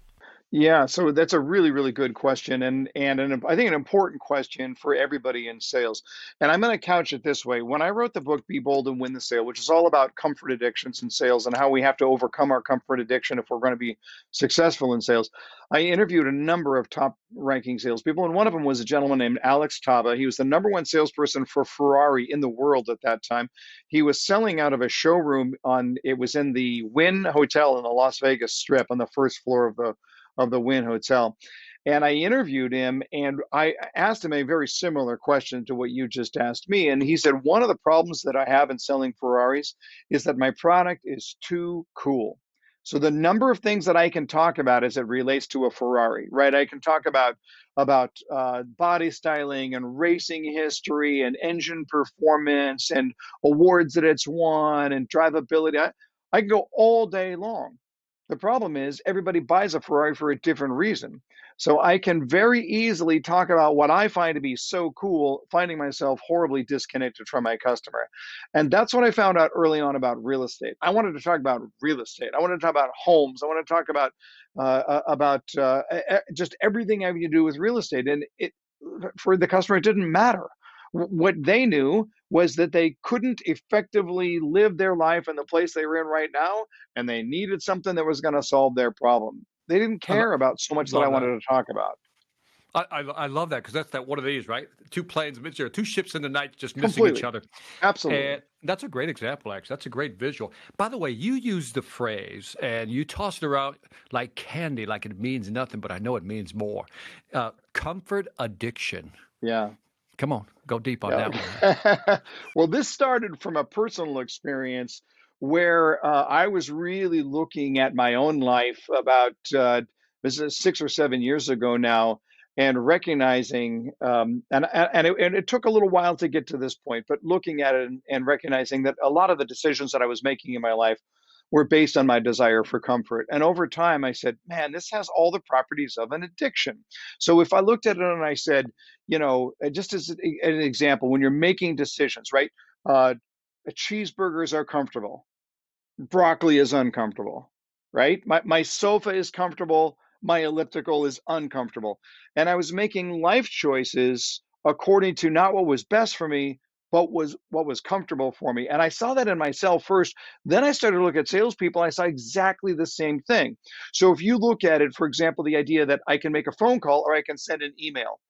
Yeah, 0.56 0.86
so 0.86 1.10
that's 1.10 1.32
a 1.32 1.40
really, 1.40 1.72
really 1.72 1.90
good 1.90 2.14
question, 2.14 2.62
and 2.62 2.88
and 2.94 3.18
an, 3.18 3.42
I 3.44 3.56
think 3.56 3.66
an 3.66 3.74
important 3.74 4.20
question 4.20 4.76
for 4.76 4.94
everybody 4.94 5.48
in 5.48 5.60
sales. 5.60 6.04
And 6.40 6.48
I'm 6.48 6.60
going 6.60 6.70
to 6.70 6.78
couch 6.78 7.12
it 7.12 7.24
this 7.24 7.44
way: 7.44 7.60
when 7.60 7.82
I 7.82 7.90
wrote 7.90 8.14
the 8.14 8.20
book 8.20 8.46
"Be 8.46 8.60
Bold 8.60 8.86
and 8.86 9.00
Win 9.00 9.14
the 9.14 9.20
Sale," 9.20 9.44
which 9.46 9.58
is 9.58 9.68
all 9.68 9.88
about 9.88 10.14
comfort 10.14 10.52
addictions 10.52 11.02
in 11.02 11.10
sales 11.10 11.46
and 11.46 11.56
how 11.56 11.70
we 11.70 11.82
have 11.82 11.96
to 11.96 12.04
overcome 12.04 12.52
our 12.52 12.62
comfort 12.62 13.00
addiction 13.00 13.40
if 13.40 13.46
we're 13.50 13.58
going 13.58 13.72
to 13.72 13.76
be 13.76 13.98
successful 14.30 14.94
in 14.94 15.00
sales, 15.00 15.28
I 15.72 15.80
interviewed 15.80 16.28
a 16.28 16.32
number 16.32 16.76
of 16.76 16.88
top-ranking 16.88 17.80
salespeople, 17.80 18.24
and 18.24 18.32
one 18.32 18.46
of 18.46 18.52
them 18.52 18.62
was 18.62 18.78
a 18.78 18.84
gentleman 18.84 19.18
named 19.18 19.40
Alex 19.42 19.80
Tava. 19.80 20.14
He 20.14 20.24
was 20.24 20.36
the 20.36 20.44
number 20.44 20.70
one 20.70 20.84
salesperson 20.84 21.46
for 21.46 21.64
Ferrari 21.64 22.30
in 22.30 22.38
the 22.38 22.48
world 22.48 22.88
at 22.90 23.00
that 23.02 23.24
time. 23.24 23.50
He 23.88 24.02
was 24.02 24.24
selling 24.24 24.60
out 24.60 24.72
of 24.72 24.82
a 24.82 24.88
showroom 24.88 25.54
on 25.64 25.96
it 26.04 26.16
was 26.16 26.36
in 26.36 26.52
the 26.52 26.84
Wynn 26.84 27.24
Hotel 27.24 27.76
in 27.76 27.82
the 27.82 27.88
Las 27.88 28.20
Vegas 28.20 28.52
Strip 28.54 28.86
on 28.90 28.98
the 28.98 29.08
first 29.08 29.40
floor 29.42 29.66
of 29.66 29.74
the 29.74 29.94
of 30.38 30.50
the 30.50 30.60
Wynn 30.60 30.84
Hotel. 30.84 31.36
And 31.86 32.04
I 32.04 32.12
interviewed 32.12 32.72
him 32.72 33.02
and 33.12 33.40
I 33.52 33.75
asked 33.94 34.25
him 34.25 34.32
a 34.32 34.42
very 34.42 34.66
similar 34.66 35.19
question 35.19 35.66
to 35.66 35.75
what 35.75 35.90
you 35.90 36.08
just 36.08 36.36
asked 36.38 36.69
me. 36.69 36.88
And 36.88 37.02
he 37.02 37.16
said, 37.16 37.42
One 37.42 37.62
of 37.62 37.69
the 37.69 37.76
problems 37.76 38.22
that 38.22 38.36
I 38.36 38.44
have 38.48 38.70
in 38.70 38.78
selling 38.78 39.12
Ferraris 39.20 39.75
is 40.10 40.25
that 40.25 40.38
my 40.38 40.52
product 40.52 41.02
is 41.04 41.36
too 41.42 41.86
cool. 41.94 42.38
So 42.84 42.98
the 42.98 43.10
number 43.10 43.50
of 43.50 43.60
things 43.60 43.86
that 43.86 43.96
I 43.96 44.10
can 44.10 44.26
talk 44.26 44.58
about 44.58 44.84
as 44.84 44.98
it 44.98 45.06
relates 45.06 45.46
to 45.48 45.64
a 45.64 45.70
Ferrari, 45.70 46.28
right? 46.31 46.54
I 46.54 46.66
can 46.66 46.82
talk 46.82 47.06
about 47.06 47.37
about 47.76 48.10
uh, 48.30 48.62
body 48.62 49.10
styling 49.10 49.75
and 49.75 49.98
racing 49.98 50.44
history 50.44 51.22
and 51.22 51.37
engine 51.42 51.87
performance 51.88 52.90
and 52.90 53.12
awards 53.42 53.94
that 53.94 54.04
it's 54.04 54.28
won 54.28 54.92
and 54.92 55.08
drivability. 55.08 55.78
I, 55.78 55.92
I 56.32 56.40
can 56.40 56.48
go 56.48 56.69
all 56.72 57.06
day 57.06 57.37
long. 57.37 57.78
The 58.29 58.37
problem 58.37 58.76
is 58.76 59.03
everybody 59.05 59.41
buys 59.41 59.75
a 59.75 59.81
Ferrari 59.81 60.15
for 60.15 60.31
a 60.31 60.41
different 60.41 60.75
reason. 60.75 61.21
So 61.56 61.81
I 61.81 61.99
can 61.99 62.26
very 62.29 62.67
easily 62.67 63.21
talk 63.21 63.50
about 63.50 63.76
what 63.76 63.91
I 63.91 64.09
find 64.09 64.35
to 64.35 64.41
be 64.41 64.56
so 64.56 64.91
cool, 64.93 65.43
finding 65.50 65.79
myself 65.79 66.21
horribly 66.26 66.65
disconnected 66.65 67.29
from 67.29 67.44
my 67.44 67.56
customer. 67.56 68.09
And 68.55 68.71
that's 68.71 68.93
what 68.93 69.05
I 69.05 69.11
found 69.11 69.38
out 69.38 69.50
early 69.55 69.81
on 69.81 69.94
about 69.94 70.25
real 70.25 70.43
estate. 70.43 70.75
I 70.82 70.91
wanted 70.91 71.12
to 71.12 71.21
talk 71.21 71.38
about 71.38 71.61
real 71.81 72.00
estate. 72.00 72.31
I 72.37 72.41
wanted 72.41 72.56
to 72.56 72.61
talk 72.61 72.71
about 72.71 72.91
homes. 72.97 73.43
I 73.43 73.47
want 73.47 73.65
to 73.65 73.73
talk 73.73 73.88
about 73.88 74.12
uh, 74.59 74.82
uh 74.88 75.00
about 75.06 75.43
uh, 75.59 75.82
just 76.32 76.56
everything 76.62 77.03
having 77.03 77.23
to 77.23 77.29
do 77.29 77.44
with 77.44 77.59
real 77.59 77.79
estate. 77.79 78.09
And 78.09 78.25
it 78.38 78.53
for 79.19 79.37
the 79.37 79.47
customer, 79.47 79.79
it 79.79 79.85
didn't 79.85 80.11
matter 80.11 80.47
what 80.94 81.35
they 81.43 81.67
knew 81.67 82.08
was 82.31 82.55
that 82.55 82.70
they 82.70 82.96
couldn't 83.02 83.43
effectively 83.46 84.38
live 84.41 84.76
their 84.76 84.94
life 84.94 85.26
in 85.26 85.35
the 85.35 85.44
place 85.44 85.75
they 85.75 85.87
were 85.87 86.00
in 86.00 86.06
right 86.06 86.31
now, 86.32 86.67
and 86.94 87.08
they 87.08 87.23
needed 87.23 87.61
something 87.62 87.96
that 87.96 88.06
was 88.06 88.20
going 88.20 88.35
to 88.35 88.43
solve 88.43 88.76
their 88.76 88.93
problem. 88.93 89.44
They 89.67 89.79
didn't 89.79 90.02
care 90.02 90.35
about 90.35 90.61
so 90.61 90.75
much 90.75 90.91
that 90.93 91.00
I 91.00 91.08
wanted 91.08 91.38
to 91.38 91.41
talk 91.49 91.67
about. 91.69 91.99
I, 92.76 92.85
I, 92.91 93.00
I 93.00 93.26
love 93.26 93.50
that 93.50 93.58
because 93.58 93.73
that's 93.73 93.91
that 93.91 94.06
one 94.06 94.19
of 94.19 94.25
these 94.25 94.46
right? 94.46 94.69
Two 94.91 95.02
planes 95.05 95.41
missing, 95.41 95.69
two 95.70 95.85
ships 95.85 96.14
in 96.14 96.23
the 96.23 96.29
night 96.29 96.56
just 96.56 96.76
missing 96.76 96.91
Completely. 96.91 97.19
each 97.19 97.25
other. 97.25 97.43
Absolutely. 97.82 98.26
And 98.26 98.43
that's 98.64 98.82
a 98.82 98.88
great 98.88 99.08
example 99.08 99.52
actually. 99.52 99.75
That's 99.75 99.87
a 99.87 99.90
great 99.90 100.19
visual. 100.19 100.52
By 100.76 100.88
the 100.88 100.99
way 100.99 101.11
you 101.11 101.35
use 101.35 101.70
the 101.70 101.82
phrase 101.82 102.56
and 102.61 102.90
you 102.90 103.05
toss 103.05 103.37
it 103.37 103.44
around 103.44 103.76
like 104.11 104.35
candy 104.35 104.87
like 104.87 105.06
it 105.06 105.20
means 105.20 105.52
nothing 105.52 105.79
but 105.79 105.93
I 105.93 105.99
know 105.99 106.17
it 106.17 106.25
means 106.25 106.52
more. 106.52 106.85
Uh, 107.32 107.52
comfort 107.75 108.26
addiction. 108.40 109.12
Yeah 109.40 109.70
Come 110.16 110.32
on, 110.32 110.46
go 110.66 110.78
deep 110.78 111.05
on 111.05 111.11
that 111.11 111.34
one. 111.34 112.20
well, 112.55 112.66
this 112.66 112.88
started 112.88 113.40
from 113.40 113.56
a 113.56 113.64
personal 113.64 114.20
experience 114.20 115.02
where 115.40 116.05
uh, 116.05 116.25
I 116.25 116.46
was 116.46 116.70
really 116.70 117.22
looking 117.22 117.78
at 117.78 117.94
my 117.94 118.14
own 118.14 118.40
life 118.40 118.82
about 118.96 119.34
uh, 119.56 119.82
six 120.49 120.81
or 120.81 120.88
seven 120.88 121.20
years 121.20 121.49
ago 121.49 121.76
now, 121.76 122.20
and 122.56 122.84
recognizing 122.84 123.90
um, 124.00 124.43
and 124.50 124.66
and 124.72 125.06
it, 125.06 125.16
and 125.19 125.34
it, 125.34 125.46
took 125.46 125.64
a 125.64 125.70
little 125.70 125.88
while 125.88 126.16
to 126.16 126.28
get 126.28 126.49
to 126.49 126.56
this 126.56 126.76
point, 126.76 127.06
but 127.08 127.19
looking 127.22 127.62
at 127.62 127.75
it 127.75 127.88
and, 127.88 128.00
and 128.08 128.26
recognizing 128.26 128.84
that 128.84 128.96
a 129.02 129.11
lot 129.11 129.31
of 129.31 129.38
the 129.38 129.44
decisions 129.44 129.93
that 129.93 130.02
I 130.02 130.06
was 130.06 130.22
making 130.22 130.55
in 130.55 130.62
my 130.62 130.72
life 130.72 130.99
were 131.50 131.64
based 131.64 131.96
on 131.96 132.06
my 132.06 132.19
desire 132.19 132.64
for 132.64 132.81
comfort. 132.81 133.26
And 133.31 133.43
over 133.43 133.69
time, 133.69 134.05
I 134.05 134.12
said, 134.12 134.37
man, 134.49 134.73
this 134.73 134.91
has 134.93 135.08
all 135.08 135.31
the 135.31 135.43
properties 135.46 135.96
of 135.99 136.11
an 136.12 136.23
addiction. 136.23 136.85
So 137.20 137.41
if 137.41 137.52
I 137.52 137.61
looked 137.61 137.87
at 137.87 137.96
it 137.96 138.02
and 138.02 138.25
I 138.25 138.35
said, 138.35 138.67
you 139.06 139.19
know, 139.19 139.52
uh, 139.64 139.70
just 139.70 139.93
as 139.93 140.08
an 140.08 140.19
example, 140.61 141.11
when 141.11 141.20
you're 141.20 141.31
making 141.31 141.76
decisions, 141.76 142.31
right? 142.32 142.50
Uh, 142.88 143.14
cheeseburgers 143.70 144.52
are 144.52 144.64
comfortable, 144.64 145.26
broccoli 145.99 146.58
is 146.58 146.73
uncomfortable, 146.73 147.50
right? 147.93 148.20
My, 148.26 148.43
my 148.44 148.62
sofa 148.62 149.11
is 149.11 149.31
comfortable, 149.31 149.97
my 150.23 150.40
elliptical 150.40 151.06
is 151.06 151.20
uncomfortable. 151.29 152.00
And 152.37 152.49
I 152.49 152.56
was 152.56 152.73
making 152.73 153.20
life 153.20 153.49
choices 153.49 154.43
according 154.64 155.14
to 155.17 155.31
not 155.31 155.55
what 155.55 155.67
was 155.67 155.85
best 155.85 156.17
for 156.17 156.26
me, 156.26 156.58
what 156.90 157.10
was 157.10 157.36
what 157.50 157.66
was 157.66 157.81
comfortable 157.81 158.32
for 158.32 158.52
me. 158.54 158.69
And 158.69 158.81
I 158.81 158.88
saw 158.88 159.14
that 159.14 159.28
in 159.28 159.38
myself 159.38 159.84
first. 159.84 160.14
Then 160.44 160.64
I 160.64 160.72
started 160.72 160.98
to 160.98 161.04
look 161.04 161.16
at 161.16 161.28
salespeople. 161.28 161.82
I 161.82 161.90
saw 161.90 162.04
exactly 162.04 162.72
the 162.72 162.86
same 162.86 163.20
thing. 163.20 163.56
So 163.92 164.12
if 164.12 164.23
you 164.23 164.38
look 164.38 164.64
at 164.64 164.80
it, 164.80 164.94
for 164.94 165.06
example, 165.06 165.44
the 165.44 165.56
idea 165.56 165.87
that 165.87 166.00
I 166.06 166.18
can 166.18 166.32
make 166.32 166.47
a 166.47 166.52
phone 166.52 166.80
call 166.80 167.04
or 167.06 167.14
I 167.14 167.23
can 167.23 167.37
send 167.37 167.62
an 167.62 167.73
email. 167.82 168.20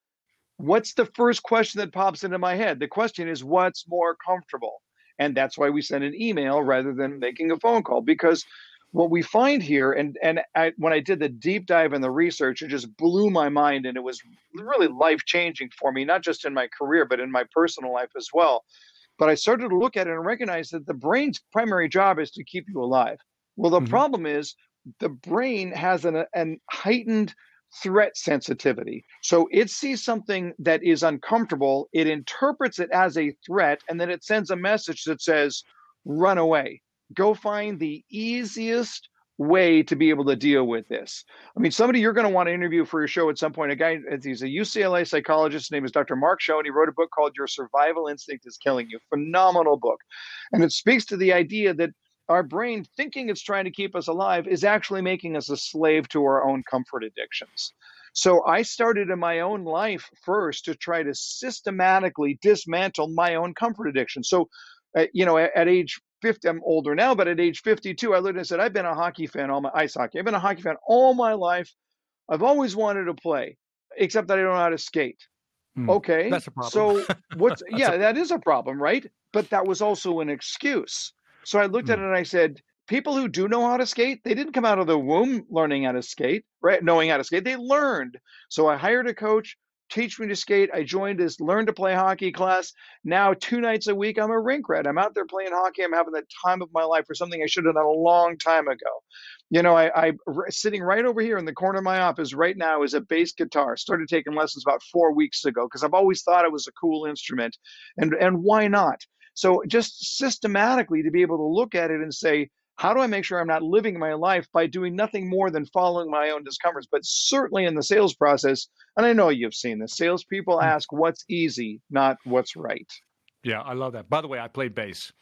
What's 0.57 0.95
the 0.95 1.07
first 1.15 1.43
question 1.43 1.81
that 1.81 1.93
pops 1.93 2.25
into 2.25 2.39
my 2.39 2.55
head? 2.55 2.79
The 2.79 2.89
question 2.89 3.29
is, 3.29 3.43
what's 3.43 3.89
more 3.89 4.17
comfortable? 4.25 4.81
And 5.19 5.37
that's 5.37 5.59
why 5.59 5.71
we 5.71 5.83
send 5.83 6.05
an 6.05 6.15
email 6.15 6.63
rather 6.63 6.95
than 6.95 7.19
making 7.19 7.51
a 7.51 7.59
phone 7.59 7.83
call 7.83 8.01
because 8.03 8.45
what 8.95 9.11
we 9.11 9.23
find 9.23 9.61
here, 9.61 9.91
and 9.91 10.17
and 10.23 10.41
I, 10.55 10.73
when 10.77 10.93
I 10.93 11.01
did 11.01 11.19
the 11.19 11.29
deep 11.29 11.67
dive 11.67 11.95
in 11.95 12.01
the 12.01 12.13
research, 12.13 12.63
it 12.63 12.69
just 12.69 12.97
blew 12.97 13.29
my 13.29 13.49
mind, 13.49 13.87
and 13.87 13.97
it 13.97 14.05
was 14.05 14.21
really 14.55 14.87
life 14.87 15.25
changing 15.27 15.71
for 15.77 15.91
me, 15.91 16.05
not 16.05 16.23
just 16.23 16.45
in 16.45 16.55
my 16.55 16.69
career, 16.69 17.05
but 17.05 17.19
in 17.19 17.29
my 17.29 17.45
personal 17.53 17.93
life 17.93 18.11
as 18.17 18.29
well. 18.33 18.63
But 19.19 19.31
I 19.31 19.35
started 19.35 19.71
to 19.71 19.77
look 19.77 19.97
at 19.97 20.07
it 20.07 20.13
and 20.13 20.25
recognize 20.25 20.71
that 20.71 20.87
the 20.87 20.95
brain's 20.95 21.41
primary 21.53 21.89
job 21.89 22.21
is 22.21 22.31
to 22.33 22.45
keep 22.45 22.67
you 22.69 22.81
alive. 22.81 23.19
Well, 23.57 23.73
the 23.73 23.81
mm-hmm. 23.81 23.89
problem 23.91 24.27
is 24.27 24.55
the 25.01 25.09
brain 25.09 25.73
has 25.73 26.05
an, 26.05 26.25
an 26.33 26.61
heightened 26.71 27.35
threat 27.83 28.17
sensitivity. 28.17 29.05
So 29.23 29.49
it 29.51 29.71
sees 29.71 30.05
something 30.05 30.53
that 30.61 30.85
is 30.85 31.03
uncomfortable, 31.03 31.89
it 31.93 32.07
interprets 32.07 32.79
it 32.79 32.91
as 32.93 33.19
a 33.19 33.35
threat, 33.45 33.81
and 33.89 34.01
then 34.01 34.09
it 34.09 34.23
sends 34.23 34.51
a 34.51 34.57
message 34.57 35.03
that 35.05 35.21
says, 35.21 35.65
run 36.05 36.39
away 36.39 36.81
go 37.15 37.35
find 37.35 37.79
the 37.79 38.05
easiest 38.11 39.09
way 39.37 39.83
to 39.83 39.97
be 39.97 40.11
able 40.11 40.25
to 40.25 40.37
deal 40.37 40.65
with 40.65 40.87
this. 40.89 41.25
I 41.57 41.61
mean, 41.61 41.73
somebody 41.73 42.01
you're 42.01 42.13
going 42.13 42.27
to 42.27 42.33
want 42.33 42.49
to 42.49 42.55
interview 42.55 42.85
for 42.85 43.01
your 43.01 43.09
show 43.09 43.31
at 43.31 43.39
some 43.39 43.53
point. 43.53 43.73
A 43.73 43.77
guy, 43.77 43.99
he's 44.23 44.43
a 44.43 44.47
UCLA 44.47 45.07
psychologist. 45.07 45.67
His 45.67 45.71
name 45.73 45.85
is 45.85 45.91
Dr. 45.91 46.17
Marc 46.17 46.41
Schoen, 46.41 46.59
and 46.59 46.67
he 46.67 46.71
wrote 46.71 46.89
a 46.89 46.93
book 46.93 47.11
called 47.11 47.33
Your 47.37 47.49
Survival 47.49 48.07
Instinct 48.07 48.47
is 48.47 48.57
Killing 48.57 48.89
You. 48.89 48.99
Phenomenal 49.09 49.77
book. 49.77 50.01
And 50.53 50.63
it 50.63 50.73
speaks 50.73 51.05
to 51.07 51.17
the 51.17 51.33
idea 51.33 51.75
that 51.75 51.91
our 52.29 52.43
brain, 52.43 52.87
thinking 52.97 53.29
it's 53.29 53.43
trying 53.43 53.65
to 53.65 53.71
keep 53.71 53.95
us 53.95 54.09
alive, 54.09 54.47
is 54.47 54.65
actually 54.65 55.03
making 55.03 55.37
us 55.37 55.51
a 55.51 55.57
slave 55.57 56.09
to 56.11 56.25
our 56.25 56.49
own 56.49 56.63
comfort 56.71 57.05
addictions. 57.05 57.73
So 58.15 58.45
I 58.47 58.63
started 58.63 59.11
in 59.11 59.19
my 59.19 59.41
own 59.41 59.65
life 59.65 60.09
first 60.23 60.65
to 60.67 60.75
try 60.77 61.03
to 61.03 61.15
systematically 61.15 62.39
dismantle 62.41 63.09
my 63.09 63.35
own 63.35 63.55
comfort 63.55 63.89
addiction. 63.89 64.23
So, 64.23 64.49
uh, 64.97 65.07
you 65.13 65.27
know, 65.27 65.37
at, 65.37 65.51
at 65.57 65.69
age 65.69 66.01
50, 66.25 66.49
I'm 66.49 66.63
older 66.65 66.95
now, 66.95 67.15
but 67.15 67.29
at 67.29 67.39
age 67.39 67.61
52, 67.61 68.15
I 68.15 68.19
looked 68.19 68.39
and 68.39 68.47
said, 68.47 68.59
I've 68.59 68.73
been 68.73 68.87
a 68.87 68.95
hockey 68.95 69.27
fan 69.27 69.51
all 69.51 69.61
my 69.61 69.71
ice 69.75 69.93
hockey. 69.93 70.19
I've 70.19 70.25
been 70.25 70.33
a 70.33 70.39
hockey 70.39 70.63
fan 70.63 70.77
all 70.87 71.13
my 71.13 71.35
life. 71.35 71.71
I've 72.31 72.43
always 72.43 72.75
wanted 72.75 73.05
to 73.05 73.15
play, 73.15 73.59
except 73.99 74.29
that 74.29 74.39
I 74.39 74.43
don't 74.43 74.55
know 74.55 74.59
how 74.59 74.71
to 74.71 74.79
skate. 74.79 75.21
Mm, 75.79 75.91
okay. 75.91 76.31
That's 76.31 76.47
a 76.47 76.51
problem. 76.51 76.71
So 76.71 77.15
what's 77.37 77.63
yeah, 77.69 77.93
a- 77.93 77.99
that 77.99 78.17
is 78.17 78.31
a 78.31 78.39
problem, 78.39 78.83
right? 78.83 79.07
But 79.35 79.51
that 79.51 79.67
was 79.67 79.83
also 79.83 80.21
an 80.21 80.31
excuse. 80.31 81.13
So 81.45 81.59
I 81.59 81.67
looked 81.67 81.89
mm. 81.89 81.93
at 81.93 81.99
hmm. 81.99 82.05
it 82.05 82.09
and 82.09 82.17
I 82.17 82.23
said, 82.23 82.63
people 82.89 83.15
who 83.15 83.29
do 83.29 83.47
know 83.47 83.69
how 83.69 83.77
to 83.77 83.85
skate, 83.85 84.23
they 84.25 84.33
didn't 84.33 84.55
come 84.55 84.65
out 84.65 84.79
of 84.79 84.87
the 84.87 84.99
womb 84.99 85.45
learning 85.51 85.85
how 85.85 85.93
to 85.93 86.03
skate, 86.03 86.47
right? 86.63 86.83
Knowing 86.83 87.11
how 87.11 87.19
to 87.19 87.25
skate. 87.25 87.45
They 87.45 87.57
learned. 87.57 88.17
So 88.49 88.67
I 88.67 88.77
hired 88.77 89.09
a 89.09 89.15
coach 89.15 89.59
teach 89.91 90.19
me 90.19 90.27
to 90.29 90.37
skate. 90.37 90.71
I 90.73 90.83
joined 90.83 91.21
this 91.21 91.41
learn 91.41 91.67
to 91.67 91.73
play 91.73 91.95
hockey 91.95 92.33
class. 92.33 92.73
Now, 93.05 93.35
two 93.35 93.61
nights 93.61 93.87
a 93.87 93.95
week, 93.95 94.19
I'm 94.19 94.31
a 94.31 94.41
rink 94.41 94.69
rat. 94.69 94.87
I'm 94.87 94.99
out 94.99 95.15
there 95.15 95.27
playing 95.27 95.53
hockey. 95.53 95.83
I'm 95.83 95.93
having 95.93 96.13
the 96.13 96.23
time 96.45 96.63
of 96.63 96.69
my 96.73 96.85
life 96.85 97.07
for 97.07 97.15
something 97.15 97.43
I 97.43 97.47
should 97.47 97.65
have 97.67 97.75
done 97.75 97.85
a 97.85 97.91
long 97.91 98.37
time 98.39 98.69
ago. 98.69 98.91
You 99.51 99.63
know, 99.63 99.77
I, 99.77 100.09
I 100.09 100.13
sitting 100.49 100.83
right 100.83 101.05
over 101.05 101.21
here 101.21 101.39
in 101.39 101.45
the 101.45 101.53
corner 101.53 101.79
of 101.79 101.85
my 101.85 102.01
office 102.01 102.35
right 102.35 102.57
now 102.57 102.83
is 102.83 102.95
a 102.95 103.01
bass 103.01 103.33
guitar. 103.33 103.77
Started 103.77 104.09
taking 104.09 104.35
lessons 104.35 104.65
about 104.67 104.83
four 104.93 105.13
weeks 105.13 105.45
ago 105.45 105.67
because 105.67 105.85
I've 105.85 105.95
always 105.95 106.23
thought 106.23 106.45
it 106.45 106.53
was 106.53 106.67
a 106.67 106.73
cool 106.73 107.07
instrument, 107.07 107.57
and 107.97 108.15
and 108.15 108.43
why 108.43 108.69
not? 108.69 109.01
So 109.35 109.63
just 109.67 110.17
systematically 110.17 111.03
to 111.03 111.11
be 111.11 111.23
able 111.23 111.39
to 111.39 111.45
look 111.45 111.75
at 111.75 111.91
it 111.91 112.01
and 112.01 112.15
say, 112.15 112.51
how 112.77 112.93
do 112.93 113.01
I 113.01 113.07
make 113.07 113.25
sure 113.25 113.41
I'm 113.41 113.47
not 113.47 113.63
living 113.63 113.99
my 113.99 114.15
life 114.15 114.49
by 114.53 114.67
doing 114.67 114.97
nothing 114.97 115.29
more 115.29 115.51
than 115.51 115.67
following 115.67 116.11
my 116.11 116.31
own 116.31 116.45
discomforts? 116.45 116.89
But 116.91 117.05
certainly 117.05 117.65
in 117.65 117.75
the 117.75 117.83
sales 117.83 118.15
process, 118.15 118.67
and 118.97 119.07
I 119.07 119.13
know 119.13 119.29
you've 119.29 119.55
seen 119.55 119.79
this, 119.79 119.97
salespeople 119.97 120.59
hmm. 120.59 120.65
ask 120.65 120.93
what's 120.93 121.25
easy, 121.29 121.81
not 121.91 122.19
what's 122.25 122.57
right. 122.57 122.91
Yeah, 123.43 123.61
I 123.61 123.75
love 123.75 123.93
that. 123.93 124.09
By 124.09 124.21
the 124.21 124.29
way, 124.29 124.39
I 124.39 124.49
played 124.49 124.75
bass. 124.75 125.13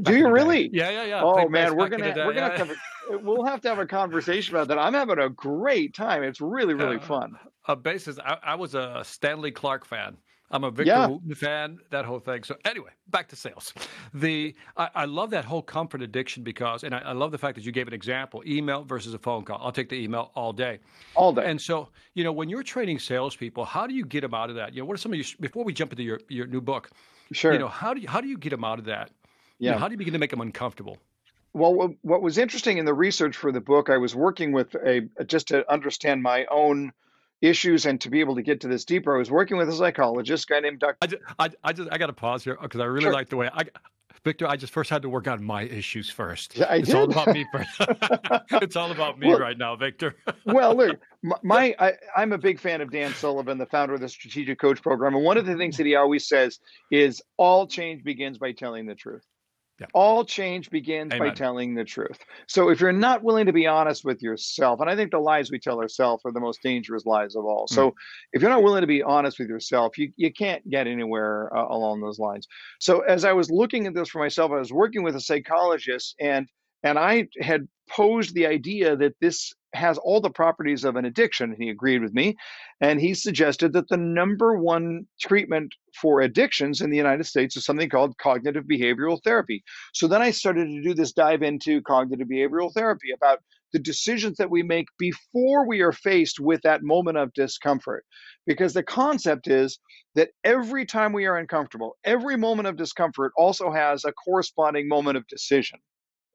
Do 0.00 0.16
you 0.16 0.28
really? 0.28 0.70
Yeah, 0.72 0.90
yeah, 0.90 1.04
yeah. 1.04 1.22
Oh 1.24 1.48
man, 1.48 1.74
we're 1.74 1.88
gonna 1.88 2.14
we're 2.16 2.32
gonna 2.32 2.56
have 2.56 2.70
we'll 3.08 3.44
have 3.44 3.60
to 3.62 3.68
have 3.68 3.80
a 3.80 3.86
conversation 3.86 4.54
about 4.54 4.68
that. 4.68 4.78
I'm 4.78 4.94
having 4.94 5.18
a 5.18 5.28
great 5.28 5.92
time. 5.92 6.22
It's 6.22 6.40
really 6.40 6.74
really 6.74 6.98
uh, 6.98 7.00
fun. 7.00 7.32
A 7.66 7.74
basis. 7.74 8.18
I, 8.24 8.36
I 8.42 8.54
was 8.54 8.76
a 8.76 9.02
Stanley 9.04 9.50
Clarke 9.50 9.84
fan. 9.84 10.16
I'm 10.50 10.64
a 10.64 10.70
Victor 10.70 10.92
yeah. 10.92 11.06
Wooten 11.06 11.34
fan, 11.34 11.78
that 11.90 12.04
whole 12.04 12.18
thing. 12.18 12.42
So 12.42 12.56
anyway, 12.64 12.90
back 13.08 13.28
to 13.28 13.36
sales. 13.36 13.74
The 14.14 14.54
I, 14.76 14.88
I 14.94 15.04
love 15.04 15.30
that 15.30 15.44
whole 15.44 15.60
comfort 15.60 16.00
addiction 16.00 16.42
because, 16.42 16.84
and 16.84 16.94
I, 16.94 16.98
I, 17.00 17.12
love 17.12 17.32
the 17.32 17.38
fact 17.38 17.54
that 17.56 17.64
you 17.64 17.72
gave 17.72 17.86
an 17.86 17.92
example: 17.92 18.42
email 18.46 18.82
versus 18.82 19.12
a 19.12 19.18
phone 19.18 19.44
call. 19.44 19.58
I'll 19.62 19.72
take 19.72 19.90
the 19.90 19.96
email 19.96 20.30
all 20.34 20.52
day, 20.52 20.78
all 21.14 21.32
day. 21.32 21.44
And 21.44 21.60
so, 21.60 21.88
you 22.14 22.24
know, 22.24 22.32
when 22.32 22.48
you're 22.48 22.62
training 22.62 22.98
salespeople, 22.98 23.64
how 23.64 23.86
do 23.86 23.94
you 23.94 24.04
get 24.04 24.22
them 24.22 24.32
out 24.32 24.48
of 24.48 24.56
that? 24.56 24.72
You 24.72 24.80
know, 24.80 24.86
what 24.86 24.94
are 24.94 24.98
some 24.98 25.12
of 25.12 25.18
your 25.18 25.26
before 25.40 25.64
we 25.64 25.72
jump 25.72 25.92
into 25.92 26.02
your 26.02 26.20
your 26.28 26.46
new 26.46 26.60
book? 26.60 26.90
Sure. 27.32 27.52
You 27.52 27.58
know, 27.58 27.68
how 27.68 27.92
do 27.92 28.00
you 28.00 28.08
how 28.08 28.20
do 28.20 28.28
you 28.28 28.38
get 28.38 28.50
them 28.50 28.64
out 28.64 28.78
of 28.78 28.86
that? 28.86 29.10
Yeah. 29.58 29.70
You 29.70 29.74
know, 29.74 29.78
how 29.78 29.88
do 29.88 29.92
you 29.92 29.98
begin 29.98 30.14
to 30.14 30.18
make 30.18 30.30
them 30.30 30.40
uncomfortable? 30.40 30.96
Well, 31.52 31.94
what 32.02 32.22
was 32.22 32.38
interesting 32.38 32.78
in 32.78 32.84
the 32.84 32.94
research 32.94 33.36
for 33.36 33.52
the 33.52 33.60
book, 33.60 33.90
I 33.90 33.96
was 33.96 34.14
working 34.14 34.52
with 34.52 34.74
a 34.76 35.08
just 35.26 35.48
to 35.48 35.70
understand 35.70 36.22
my 36.22 36.46
own 36.50 36.92
issues 37.40 37.86
and 37.86 38.00
to 38.00 38.10
be 38.10 38.20
able 38.20 38.34
to 38.34 38.42
get 38.42 38.60
to 38.62 38.68
this 38.68 38.84
deeper. 38.84 39.14
I 39.14 39.18
was 39.18 39.30
working 39.30 39.56
with 39.56 39.68
a 39.68 39.72
psychologist, 39.72 40.48
a 40.50 40.54
guy 40.54 40.60
named 40.60 40.80
Dr. 40.80 40.96
I 41.02 41.06
just, 41.06 41.22
I, 41.38 41.50
I 41.64 41.72
just, 41.72 41.88
I 41.92 41.98
got 41.98 42.06
to 42.06 42.12
pause 42.12 42.44
here 42.44 42.58
because 42.60 42.80
I 42.80 42.84
really 42.84 43.04
sure. 43.04 43.12
like 43.12 43.28
the 43.28 43.36
way 43.36 43.50
I, 43.52 43.64
Victor, 44.24 44.46
I 44.46 44.56
just 44.56 44.72
first 44.72 44.90
had 44.90 45.02
to 45.02 45.08
work 45.08 45.28
on 45.28 45.42
my 45.42 45.62
issues 45.62 46.10
first. 46.10 46.56
Yeah, 46.56 46.66
I 46.66 46.76
it's 46.76 46.88
did. 46.88 46.96
all 46.96 47.04
about 47.04 47.28
me 47.28 47.46
first. 47.52 47.70
it's 48.62 48.76
all 48.76 48.90
about 48.90 49.18
me 49.18 49.28
well, 49.28 49.38
right 49.38 49.56
now, 49.56 49.76
Victor. 49.76 50.16
well, 50.44 50.74
look, 50.74 50.98
my, 51.42 51.74
I, 51.78 51.92
I'm 52.16 52.32
a 52.32 52.38
big 52.38 52.58
fan 52.58 52.80
of 52.80 52.90
Dan 52.90 53.12
Sullivan, 53.14 53.58
the 53.58 53.66
founder 53.66 53.94
of 53.94 54.00
the 54.00 54.08
Strategic 54.08 54.58
Coach 54.58 54.82
Program, 54.82 55.14
and 55.14 55.24
one 55.24 55.36
of 55.36 55.46
the 55.46 55.56
things 55.56 55.76
that 55.76 55.86
he 55.86 55.94
always 55.94 56.28
says 56.28 56.58
is 56.90 57.22
all 57.36 57.66
change 57.66 58.02
begins 58.02 58.38
by 58.38 58.52
telling 58.52 58.86
the 58.86 58.94
truth. 58.94 59.24
Yeah. 59.80 59.86
All 59.94 60.24
change 60.24 60.70
begins 60.70 61.12
Amen. 61.12 61.28
by 61.28 61.34
telling 61.34 61.74
the 61.74 61.84
truth. 61.84 62.18
So 62.48 62.68
if 62.68 62.80
you're 62.80 62.92
not 62.92 63.22
willing 63.22 63.46
to 63.46 63.52
be 63.52 63.68
honest 63.68 64.04
with 64.04 64.20
yourself, 64.22 64.80
and 64.80 64.90
I 64.90 64.96
think 64.96 65.12
the 65.12 65.20
lies 65.20 65.52
we 65.52 65.60
tell 65.60 65.80
ourselves 65.80 66.22
are 66.24 66.32
the 66.32 66.40
most 66.40 66.62
dangerous 66.62 67.06
lies 67.06 67.36
of 67.36 67.44
all. 67.44 67.68
So 67.68 67.90
mm. 67.90 67.94
if 68.32 68.42
you're 68.42 68.50
not 68.50 68.64
willing 68.64 68.80
to 68.80 68.88
be 68.88 69.04
honest 69.04 69.38
with 69.38 69.48
yourself, 69.48 69.96
you, 69.96 70.12
you 70.16 70.32
can't 70.32 70.68
get 70.68 70.88
anywhere 70.88 71.56
uh, 71.56 71.68
along 71.68 72.00
those 72.00 72.18
lines. 72.18 72.48
So 72.80 73.00
as 73.00 73.24
I 73.24 73.32
was 73.32 73.50
looking 73.50 73.86
at 73.86 73.94
this 73.94 74.08
for 74.08 74.18
myself, 74.18 74.50
I 74.50 74.58
was 74.58 74.72
working 74.72 75.04
with 75.04 75.14
a 75.14 75.20
psychologist 75.20 76.16
and 76.20 76.48
and 76.84 76.98
I 76.98 77.28
had 77.40 77.66
posed 77.90 78.34
the 78.34 78.46
idea 78.46 78.96
that 78.96 79.14
this 79.20 79.52
has 79.74 79.98
all 79.98 80.20
the 80.20 80.30
properties 80.30 80.84
of 80.84 80.96
an 80.96 81.04
addiction. 81.04 81.54
He 81.58 81.68
agreed 81.68 82.02
with 82.02 82.14
me. 82.14 82.36
And 82.80 83.00
he 83.00 83.14
suggested 83.14 83.72
that 83.74 83.88
the 83.88 83.96
number 83.96 84.58
one 84.58 85.06
treatment 85.20 85.74
for 86.00 86.20
addictions 86.20 86.80
in 86.80 86.90
the 86.90 86.96
United 86.96 87.24
States 87.24 87.56
is 87.56 87.64
something 87.64 87.88
called 87.88 88.16
cognitive 88.18 88.64
behavioral 88.64 89.22
therapy. 89.22 89.62
So 89.92 90.08
then 90.08 90.22
I 90.22 90.30
started 90.30 90.66
to 90.66 90.82
do 90.82 90.94
this 90.94 91.12
dive 91.12 91.42
into 91.42 91.82
cognitive 91.82 92.28
behavioral 92.28 92.72
therapy 92.72 93.10
about 93.12 93.40
the 93.72 93.78
decisions 93.78 94.38
that 94.38 94.50
we 94.50 94.62
make 94.62 94.86
before 94.98 95.66
we 95.66 95.80
are 95.80 95.92
faced 95.92 96.40
with 96.40 96.62
that 96.62 96.82
moment 96.82 97.18
of 97.18 97.32
discomfort. 97.34 98.04
Because 98.46 98.72
the 98.72 98.82
concept 98.82 99.46
is 99.46 99.78
that 100.14 100.30
every 100.44 100.86
time 100.86 101.12
we 101.12 101.26
are 101.26 101.36
uncomfortable, 101.36 101.96
every 102.04 102.36
moment 102.36 102.68
of 102.68 102.76
discomfort 102.76 103.32
also 103.36 103.70
has 103.70 104.04
a 104.04 104.12
corresponding 104.12 104.88
moment 104.88 105.18
of 105.18 105.26
decision. 105.26 105.78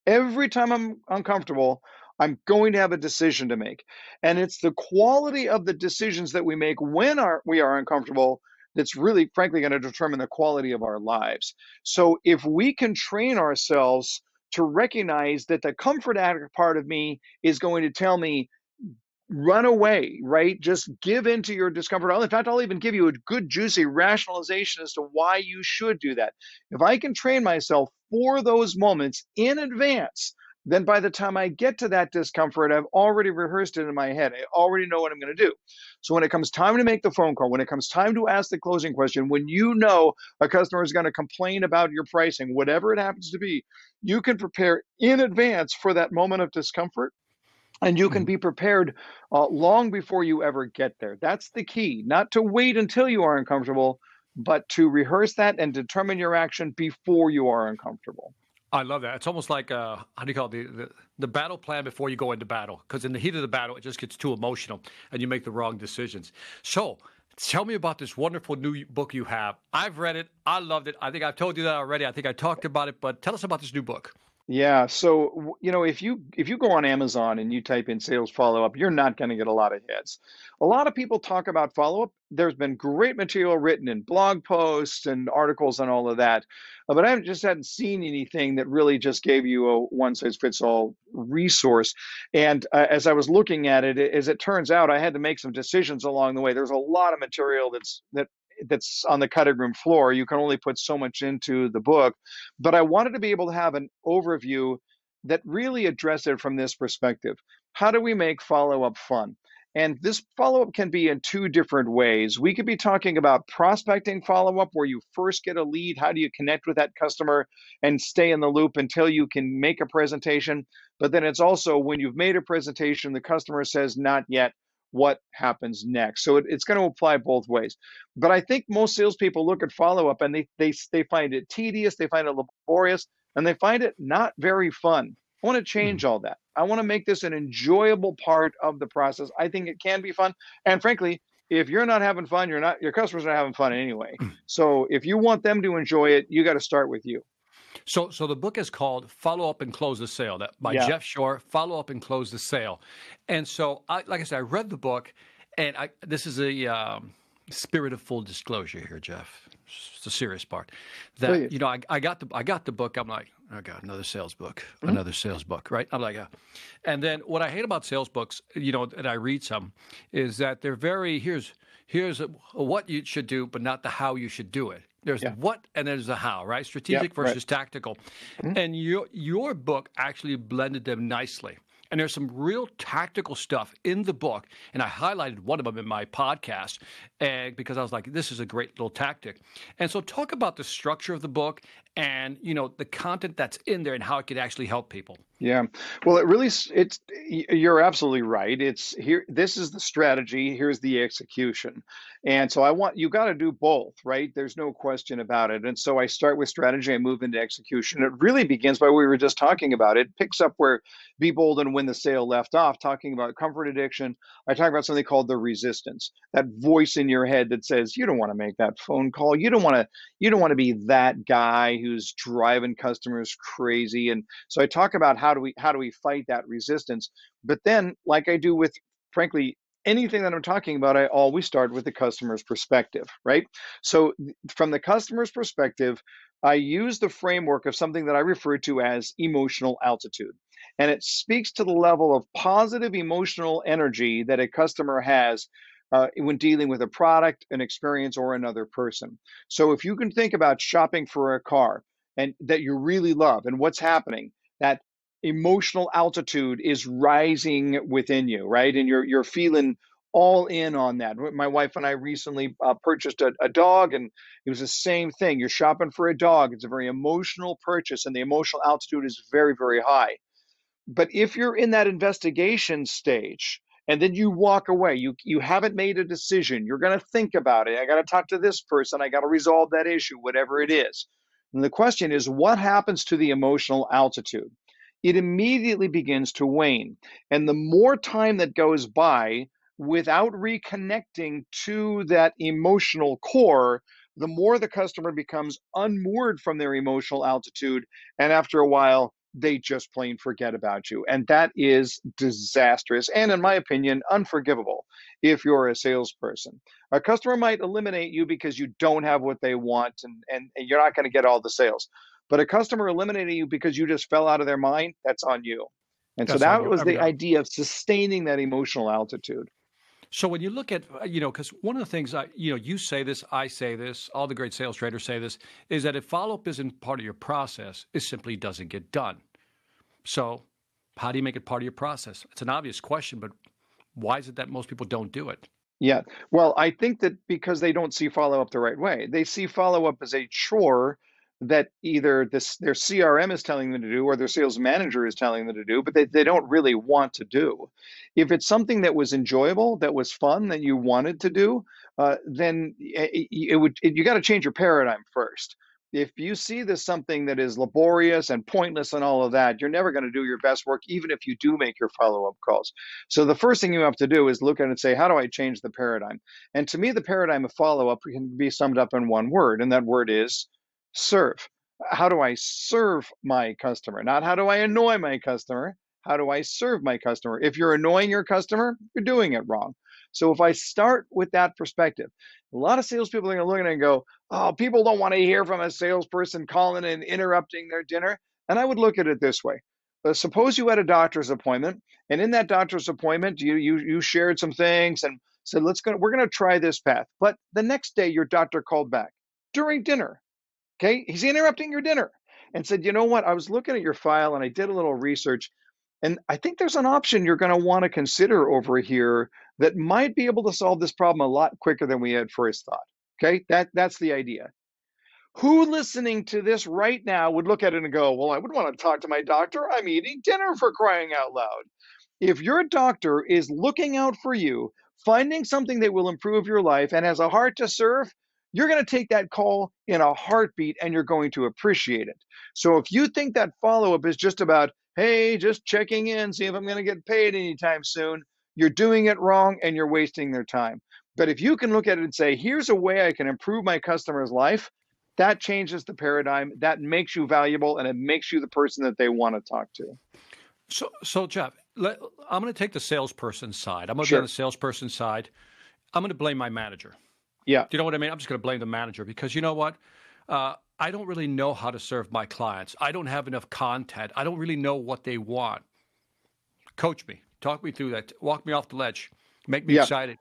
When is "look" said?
129.45-129.63, 320.51-320.71, 364.41-364.59, 383.51-383.59, 388.79-388.97, 417.47-417.63, 441.71-441.87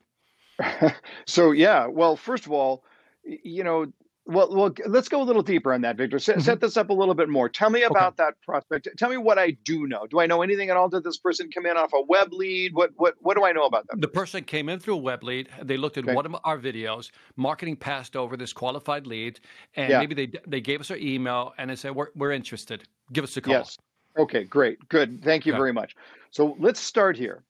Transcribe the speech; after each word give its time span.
so 1.26 1.52
yeah, 1.52 1.86
well, 1.86 2.16
first 2.16 2.46
of 2.46 2.52
all, 2.52 2.84
you 3.24 3.64
know, 3.64 3.92
well, 4.26 4.54
well, 4.54 4.72
let's 4.86 5.08
go 5.08 5.20
a 5.20 5.24
little 5.24 5.42
deeper 5.42 5.72
on 5.72 5.80
that, 5.80 5.96
Victor. 5.96 6.18
Set, 6.18 6.40
set 6.42 6.60
this 6.60 6.76
up 6.76 6.90
a 6.90 6.92
little 6.92 7.14
bit 7.14 7.28
more. 7.28 7.48
Tell 7.48 7.70
me 7.70 7.80
Okay. 7.80 7.86
about 7.86 8.16
that 8.18 8.34
prospect. 8.42 8.88
Tell 8.96 9.10
me 9.10 9.16
what 9.16 9.38
I 9.38 9.50
do 9.64 9.86
know. 9.88 10.06
Do 10.06 10.20
I 10.20 10.26
know 10.26 10.42
anything 10.42 10.70
at 10.70 10.76
all? 10.76 10.88
Did 10.88 11.02
this 11.02 11.18
person 11.18 11.50
come 11.52 11.66
in 11.66 11.76
off 11.76 11.92
a 11.92 12.00
web 12.02 12.32
lead? 12.32 12.72
What 12.74 12.90
what 12.96 13.14
what 13.20 13.36
do 13.36 13.44
I 13.44 13.50
know 13.52 13.64
about 13.64 13.86
them? 13.88 13.98
The 14.00 14.08
person 14.08 14.44
came 14.44 14.68
in 14.68 14.78
through 14.78 14.94
a 14.94 14.98
web 14.98 15.24
lead. 15.24 15.48
They 15.62 15.76
looked 15.76 15.98
at 15.98 16.04
Okay. 16.04 16.14
one 16.14 16.24
of 16.26 16.36
our 16.44 16.58
videos. 16.58 17.10
Marketing 17.36 17.76
passed 17.76 18.14
over 18.16 18.36
this 18.36 18.52
qualified 18.52 19.06
lead, 19.08 19.40
and 19.74 19.90
Yeah. 19.90 19.98
maybe 19.98 20.14
they 20.14 20.32
they 20.46 20.60
gave 20.60 20.80
us 20.80 20.88
their 20.88 20.98
email 20.98 21.52
and 21.58 21.70
they 21.70 21.76
said, 21.76 21.94
"We're 21.94 22.08
we're 22.14 22.32
interested. 22.32 22.84
Give 23.12 23.24
us 23.24 23.36
a 23.36 23.40
call." 23.40 23.54
Yes. 23.54 23.76
Okay, 24.18 24.44
great. 24.44 24.78
Good. 24.88 25.22
Thank 25.24 25.46
you 25.46 25.52
Yeah. 25.52 25.58
very 25.58 25.72
much. 25.72 25.96
So 26.30 26.54
let's 26.60 26.78
start 26.80 27.16
here. 27.16 27.42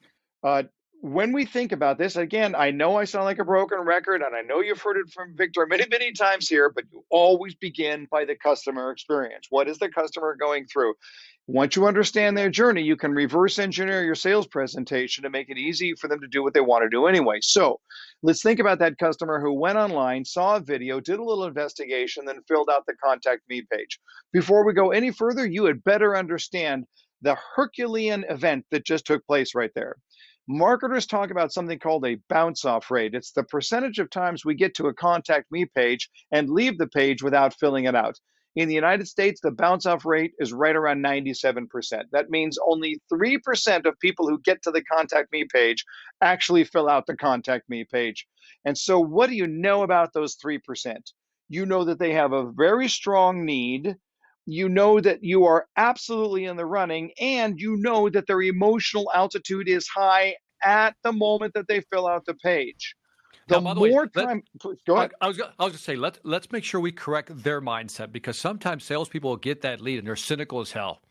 Uh, 0.43 0.63
when 1.03 1.33
we 1.33 1.45
think 1.45 1.73
about 1.73 1.99
this, 1.99 2.15
again, 2.15 2.55
I 2.55 2.71
know 2.71 2.97
I 2.97 3.07
sound 3.07 3.25
like 3.25 3.41
a 3.41 3.45
broken 3.45 3.81
record, 3.81 4.23
and 4.23 4.37
I 4.37 4.43
know 4.43 4.61
you've 4.61 4.81
heard 4.81 4.97
it 4.97 5.11
from 5.11 5.37
Victor 5.37 5.67
many, 5.67 5.85
many 5.91 6.13
times 6.13 6.49
here, 6.49 6.71
but 6.71 6.85
you 6.93 7.05
always 7.11 7.57
begin 7.57 8.07
by 8.09 8.25
the 8.25 8.37
customer 8.37 8.93
experience. 8.93 9.49
What 9.51 9.67
is 9.67 9.79
the 9.79 9.89
customer 9.89 10.37
going 10.37 10.67
through? 10.67 10.95
Once 11.49 11.75
you 11.75 11.89
understand 11.89 12.39
their 12.39 12.51
journey, 12.51 12.83
you 12.83 12.95
can 12.95 13.11
reverse 13.11 13.59
engineer 13.59 14.05
your 14.05 14.15
sales 14.15 14.47
presentation 14.47 15.25
to 15.25 15.31
make 15.31 15.51
it 15.51 15.59
easy 15.59 15.93
for 15.97 16.07
them 16.07 16.21
to 16.21 16.29
do 16.29 16.45
what 16.45 16.55
they 16.55 16.61
want 16.61 16.85
to 16.85 16.89
do 16.89 17.09
anyway. 17.09 17.41
So 17.43 17.81
let's 18.23 18.41
think 18.41 18.61
about 18.61 18.79
that 18.79 18.97
customer 18.97 19.41
who 19.41 19.53
went 19.53 19.79
online, 19.79 20.25
saw 20.25 20.55
a 20.55 20.61
video, 20.61 21.01
did 21.01 21.19
a 21.19 21.25
little 21.25 21.47
investigation, 21.47 22.27
then 22.27 22.43
filled 22.47 22.71
out 22.71 22.87
the 22.87 22.95
contact 23.03 23.43
me 23.49 23.67
page. 23.73 23.99
Before 24.33 24.65
we 24.65 24.73
go 24.73 24.93
any 24.93 25.11
further, 25.11 25.45
you 25.45 25.65
had 25.65 25.83
better 25.83 26.17
understand 26.17 26.85
the 27.23 27.37
Herculean 27.57 28.25
event 28.29 28.67
that 28.71 28.85
just 28.85 29.05
took 29.05 29.27
place 29.27 29.53
right 29.53 29.73
there. 29.75 29.97
Marketers 30.53 31.07
talk 31.07 31.31
about 31.31 31.51
something 31.51 31.79
called 31.79 32.05
a 32.05 32.19
bounce 32.29 32.67
off 32.67 32.91
rate. 32.91 33.15
It's 33.15 33.33
the 33.33 33.43
percentage 33.43 33.99
of 33.99 34.11
times 34.11 34.45
we 34.45 34.55
get 34.55 34.75
to 34.75 34.89
a 34.89 34.95
contact 34.95 35.51
me 35.51 35.65
page 35.65 36.11
and 36.31 36.51
leave 36.51 36.77
the 36.77 36.89
page 36.89 37.23
without 37.23 37.55
filling 37.59 37.87
it 37.87 37.95
out. 37.95 38.21
In 38.55 38.69
the 38.69 38.75
United 38.75 39.09
States, 39.09 39.41
the 39.41 39.51
bounce 39.51 39.87
off 39.87 40.05
rate 40.05 40.33
is 40.39 40.53
right 40.53 40.77
around 40.77 41.03
97%. 41.03 42.03
That 42.13 42.29
means 42.29 42.59
only 42.67 43.01
3% 43.11 43.87
of 43.87 43.99
people 43.99 44.29
who 44.29 44.43
get 44.45 44.61
to 44.65 44.71
the 44.71 44.85
contact 44.85 45.33
me 45.33 45.47
page 45.51 45.87
actually 46.21 46.65
fill 46.65 46.87
out 46.87 47.07
the 47.07 47.17
contact 47.17 47.71
me 47.71 47.87
page. 47.91 48.27
And 48.67 48.77
so, 48.77 49.01
what 49.01 49.31
do 49.31 49.37
you 49.37 49.47
know 49.47 49.83
about 49.83 50.13
those 50.13 50.37
3%? 50.37 50.61
You 51.49 51.65
know 51.65 51.85
that 51.85 51.99
they 51.99 52.13
have 52.13 52.33
a 52.33 52.53
very 52.53 52.89
strong 52.89 53.47
need 53.47 53.97
you 54.47 54.69
know 54.69 55.01
that 55.01 55.23
you 55.23 55.45
are 55.45 55.67
absolutely 55.77 56.45
in 56.47 56.57
the 56.57 56.67
running 56.67 57.13
and 57.21 57.61
you 57.61 57.77
know 57.77 58.09
that 58.09 58.27
their 58.27 58.43
emotional 58.43 59.11
altitude 59.15 59.69
is 59.69 59.87
high 59.89 60.35
at 60.65 60.95
the 61.03 61.13
moment 61.13 61.55
that 61.55 61.67
they 61.69 61.81
fill 61.93 62.07
out 62.09 62.25
the 62.25 62.35
page. 62.35 62.95
The 63.49 63.57
Now, 63.57 63.61
by 63.61 63.75
the 63.75 63.91
more 63.91 64.11
let- 64.15 64.25
time 64.25 64.43
please, 64.61 64.79
go 64.87 64.95
I, 64.95 64.99
ahead. 64.99 65.13
I 65.21 65.29
was 65.29 65.37
go- 65.37 65.51
I 65.59 65.65
was 65.65 65.73
going 65.73 65.79
to 65.79 65.79
say 65.79 65.97
let 65.97 66.19
let's 66.25 66.51
make 66.53 66.65
sure 66.65 66.81
we 66.81 66.93
correct 66.93 67.43
their 67.43 67.61
mindset 67.61 68.13
because 68.13 68.39
sometimes 68.39 68.85
salespeople 68.85 69.31
will 69.31 69.37
get 69.37 69.63
that 69.63 69.81
lead 69.81 69.99
and 69.99 70.07
they're 70.07 70.17
cynical 70.17 70.61
as 70.61 70.73
hell, 70.73 71.03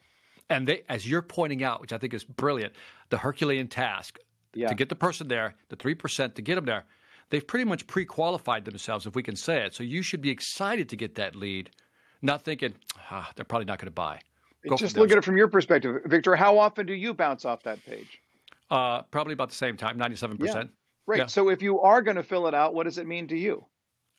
and 0.49 0.67
they, 0.67 0.83
as 0.87 1.09
you're 1.09 1.21
pointing 1.21 1.63
out, 1.63 1.81
which 1.81 1.91
I 1.93 1.97
think 1.97 2.13
is 2.13 2.23
brilliant, 2.23 2.73
the 3.09 3.17
Herculean 3.17 3.67
task 3.67 4.17
yeah. 4.53 4.69
to 4.69 4.75
get 4.75 4.89
the 4.89 4.95
person 4.95 5.27
there, 5.27 5.55
the 5.69 5.75
three 5.75 5.95
percent 5.95 6.35
to 6.35 6.41
get 6.41 6.55
them 6.55 6.65
there, 6.65 6.85
they've 7.29 7.45
pretty 7.45 7.65
much 7.65 7.85
pre-qualified 7.87 8.63
themselves, 8.65 9.05
if 9.05 9.15
we 9.15 9.23
can 9.23 9.35
say 9.35 9.63
it. 9.65 9.73
So 9.73 9.83
you 9.83 10.01
should 10.01 10.21
be 10.21 10.29
excited 10.29 10.87
to 10.89 10.95
get 10.95 11.15
that 11.15 11.35
lead, 11.35 11.69
not 12.21 12.43
thinking 12.43 12.73
ah, 13.09 13.29
they're 13.35 13.45
probably 13.45 13.65
not 13.65 13.79
going 13.79 13.87
to 13.87 13.91
buy. 13.91 14.19
Go 14.69 14.77
just 14.77 14.95
look 14.97 15.11
at 15.11 15.17
it 15.17 15.23
from 15.23 15.37
your 15.37 15.47
perspective 15.47 16.01
victor 16.05 16.35
how 16.35 16.57
often 16.59 16.85
do 16.85 16.93
you 16.93 17.13
bounce 17.13 17.45
off 17.45 17.63
that 17.63 17.83
page 17.85 18.19
Uh, 18.69 19.01
probably 19.03 19.33
about 19.33 19.49
the 19.49 19.55
same 19.55 19.75
time, 19.75 19.97
ninety-seven 19.97 20.37
percent. 20.37 20.69
right 21.07 21.19
Yeah. 21.19 21.25
so 21.25 21.49
if 21.49 21.61
you 21.63 21.79
are 21.81 22.01
going 22.03 22.17
to 22.17 22.23
fill 22.23 22.47
it 22.47 22.53
out 22.53 22.75
what 22.75 22.83
does 22.83 22.97
it 22.99 23.07
mean 23.07 23.27
to 23.29 23.37
you 23.37 23.65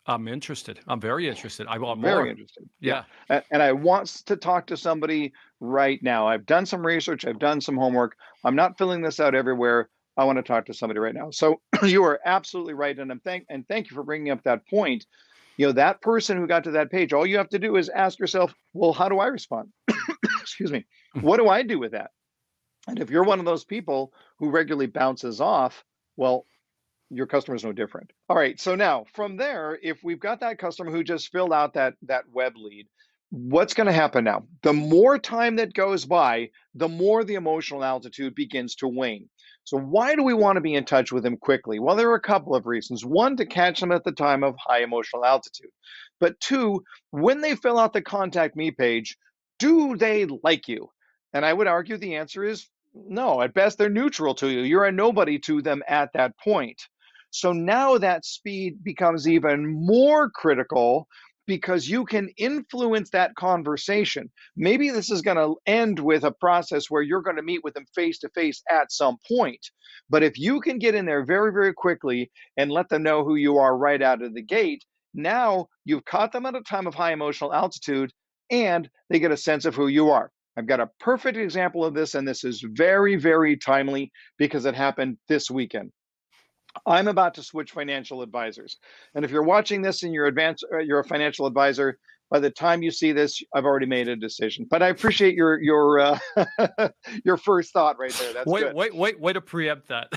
I'm 0.04 0.26
interested. 0.26 0.80
I'm 0.88 1.00
very 1.00 1.28
interested. 1.28 1.68
I 1.68 1.78
want 1.78 2.00
more. 2.00 2.10
very 2.16 2.30
interested 2.30 2.68
Yeah. 2.80 3.04
A- 3.30 3.44
and 3.52 3.62
I 3.62 3.70
want 3.70 4.08
to 4.26 4.36
talk 4.36 4.66
to 4.66 4.76
somebody 4.76 5.32
right 5.60 6.02
now. 6.02 6.26
I've 6.26 6.44
done 6.44 6.66
some 6.66 6.84
research, 6.84 7.24
I've 7.24 7.38
done 7.38 7.60
some 7.60 7.76
homework. 7.76 8.16
I'm 8.44 8.56
not 8.56 8.76
filling 8.76 9.00
this 9.00 9.20
out 9.20 9.36
everywhere. 9.36 9.88
I 10.16 10.24
want 10.24 10.38
to 10.38 10.42
talk 10.42 10.66
to 10.66 10.74
somebody 10.74 10.98
right 10.98 11.14
now. 11.14 11.30
So 11.30 11.60
you 11.84 12.02
are 12.02 12.18
absolutely 12.26 12.74
right, 12.74 12.98
and 12.98 13.12
I'm 13.12 13.20
thank 13.20 13.46
and 13.48 13.64
thank 13.68 13.90
you 13.90 13.94
for 13.94 14.02
bringing 14.02 14.32
up 14.32 14.42
that 14.42 14.66
point. 14.66 15.06
You 15.56 15.66
know 15.66 15.72
that 15.72 16.00
person 16.00 16.38
who 16.38 16.46
got 16.46 16.64
to 16.64 16.72
that 16.72 16.90
page. 16.90 17.12
All 17.12 17.26
you 17.26 17.38
have 17.38 17.50
to 17.50 17.58
do 17.58 17.76
is 17.76 17.88
ask 17.88 18.18
yourself, 18.18 18.54
well, 18.72 18.92
how 18.92 19.08
do 19.08 19.18
I 19.18 19.26
respond? 19.26 19.68
Excuse 20.40 20.72
me. 20.72 20.84
Hmm. 21.14 21.20
What 21.20 21.38
do 21.38 21.48
I 21.48 21.62
do 21.62 21.78
with 21.78 21.92
that? 21.92 22.10
And 22.88 22.98
if 22.98 23.10
you're 23.10 23.24
one 23.24 23.38
of 23.38 23.44
those 23.44 23.64
people 23.64 24.12
who 24.38 24.50
regularly 24.50 24.86
bounces 24.86 25.40
off, 25.40 25.84
well, 26.16 26.46
your 27.10 27.26
customer 27.26 27.54
is 27.54 27.64
no 27.64 27.72
different. 27.72 28.10
All 28.28 28.36
right. 28.36 28.58
So 28.58 28.74
now 28.74 29.04
from 29.14 29.36
there, 29.36 29.78
if 29.82 30.02
we've 30.02 30.18
got 30.18 30.40
that 30.40 30.58
customer 30.58 30.90
who 30.90 31.04
just 31.04 31.30
filled 31.30 31.52
out 31.52 31.74
that 31.74 31.94
that 32.02 32.24
web 32.32 32.54
lead, 32.56 32.88
what's 33.30 33.74
going 33.74 33.86
to 33.86 33.92
happen 33.92 34.24
now? 34.24 34.44
The 34.62 34.72
more 34.72 35.18
time 35.18 35.56
that 35.56 35.74
goes 35.74 36.04
by, 36.04 36.50
the 36.74 36.88
more 36.88 37.22
the 37.24 37.34
emotional 37.34 37.84
altitude 37.84 38.34
begins 38.34 38.76
to 38.76 38.88
wane. 38.88 39.28
So 39.64 39.78
why 39.78 40.14
do 40.16 40.22
we 40.22 40.34
want 40.34 40.56
to 40.56 40.60
be 40.60 40.74
in 40.74 40.84
touch 40.84 41.12
with 41.12 41.22
them 41.22 41.36
quickly? 41.36 41.78
Well, 41.78 41.96
there 41.96 42.10
are 42.10 42.16
a 42.16 42.20
couple 42.20 42.54
of 42.54 42.66
reasons. 42.66 43.04
One, 43.04 43.36
to 43.36 43.46
catch 43.46 43.80
them 43.80 43.92
at 43.92 44.04
the 44.04 44.12
time 44.12 44.42
of 44.42 44.56
high 44.58 44.82
emotional 44.82 45.24
altitude. 45.24 45.70
But 46.20 46.38
two, 46.40 46.82
when 47.10 47.40
they 47.40 47.56
fill 47.56 47.78
out 47.78 47.92
the 47.92 48.02
contact 48.02 48.56
me 48.56 48.70
page, 48.70 49.16
do 49.58 49.96
they 49.96 50.26
like 50.42 50.68
you? 50.68 50.88
And 51.32 51.44
I 51.46 51.52
would 51.52 51.66
argue 51.68 51.96
the 51.96 52.16
answer 52.16 52.44
is 52.44 52.68
no. 52.94 53.40
At 53.40 53.54
best, 53.54 53.78
they're 53.78 53.88
neutral 53.88 54.34
to 54.36 54.48
you. 54.48 54.60
You're 54.60 54.84
a 54.84 54.92
nobody 54.92 55.38
to 55.40 55.62
them 55.62 55.82
at 55.88 56.12
that 56.14 56.36
point. 56.38 56.80
So 57.30 57.52
now 57.52 57.96
that 57.98 58.26
speed 58.26 58.84
becomes 58.84 59.26
even 59.26 59.66
more 59.66 60.28
critical 60.28 61.08
because 61.46 61.88
you 61.88 62.04
can 62.04 62.28
influence 62.36 63.10
that 63.10 63.34
conversation. 63.34 64.30
Maybe 64.56 64.90
this 64.90 65.10
is 65.10 65.22
going 65.22 65.36
to 65.36 65.56
end 65.66 65.98
with 65.98 66.24
a 66.24 66.32
process 66.32 66.86
where 66.88 67.02
you're 67.02 67.22
going 67.22 67.36
to 67.36 67.42
meet 67.42 67.64
with 67.64 67.74
them 67.74 67.86
face 67.94 68.18
to 68.20 68.28
face 68.30 68.62
at 68.70 68.92
some 68.92 69.16
point. 69.28 69.60
But 70.08 70.22
if 70.22 70.38
you 70.38 70.60
can 70.60 70.78
get 70.78 70.94
in 70.94 71.06
there 71.06 71.24
very, 71.24 71.52
very 71.52 71.72
quickly 71.74 72.30
and 72.56 72.70
let 72.70 72.88
them 72.88 73.02
know 73.02 73.24
who 73.24 73.34
you 73.34 73.58
are 73.58 73.76
right 73.76 74.02
out 74.02 74.22
of 74.22 74.34
the 74.34 74.42
gate, 74.42 74.84
now 75.14 75.66
you've 75.84 76.04
caught 76.04 76.32
them 76.32 76.46
at 76.46 76.56
a 76.56 76.62
time 76.62 76.86
of 76.86 76.94
high 76.94 77.12
emotional 77.12 77.52
altitude 77.52 78.12
and 78.50 78.88
they 79.10 79.18
get 79.18 79.32
a 79.32 79.36
sense 79.36 79.64
of 79.64 79.74
who 79.74 79.88
you 79.88 80.10
are. 80.10 80.30
I've 80.56 80.66
got 80.66 80.80
a 80.80 80.90
perfect 81.00 81.38
example 81.38 81.84
of 81.84 81.94
this, 81.94 82.14
and 82.14 82.28
this 82.28 82.44
is 82.44 82.62
very, 82.62 83.16
very 83.16 83.56
timely 83.56 84.12
because 84.36 84.66
it 84.66 84.74
happened 84.74 85.16
this 85.28 85.50
weekend. 85.50 85.92
I'm 86.86 87.08
about 87.08 87.34
to 87.34 87.42
switch 87.42 87.72
financial 87.72 88.22
advisors. 88.22 88.78
And 89.14 89.24
if 89.24 89.30
you're 89.30 89.42
watching 89.42 89.82
this 89.82 90.02
and 90.02 90.12
you're 90.12 90.26
advanced, 90.26 90.64
uh, 90.72 90.78
you're 90.78 91.00
a 91.00 91.04
financial 91.04 91.46
advisor, 91.46 91.98
by 92.32 92.38
the 92.38 92.50
time 92.50 92.82
you 92.82 92.90
see 92.90 93.12
this, 93.12 93.42
I've 93.54 93.66
already 93.66 93.84
made 93.84 94.08
a 94.08 94.16
decision. 94.16 94.66
But 94.68 94.82
I 94.82 94.88
appreciate 94.88 95.34
your 95.34 95.60
your 95.60 96.00
uh, 96.00 96.18
your 97.26 97.36
first 97.36 97.74
thought 97.74 97.98
right 97.98 98.10
there. 98.12 98.32
That's 98.32 98.46
wait, 98.46 98.62
good. 98.62 98.74
wait, 98.74 98.94
wait, 98.94 99.20
way 99.20 99.34
to 99.34 99.40
preempt 99.42 99.88
that. 99.88 100.08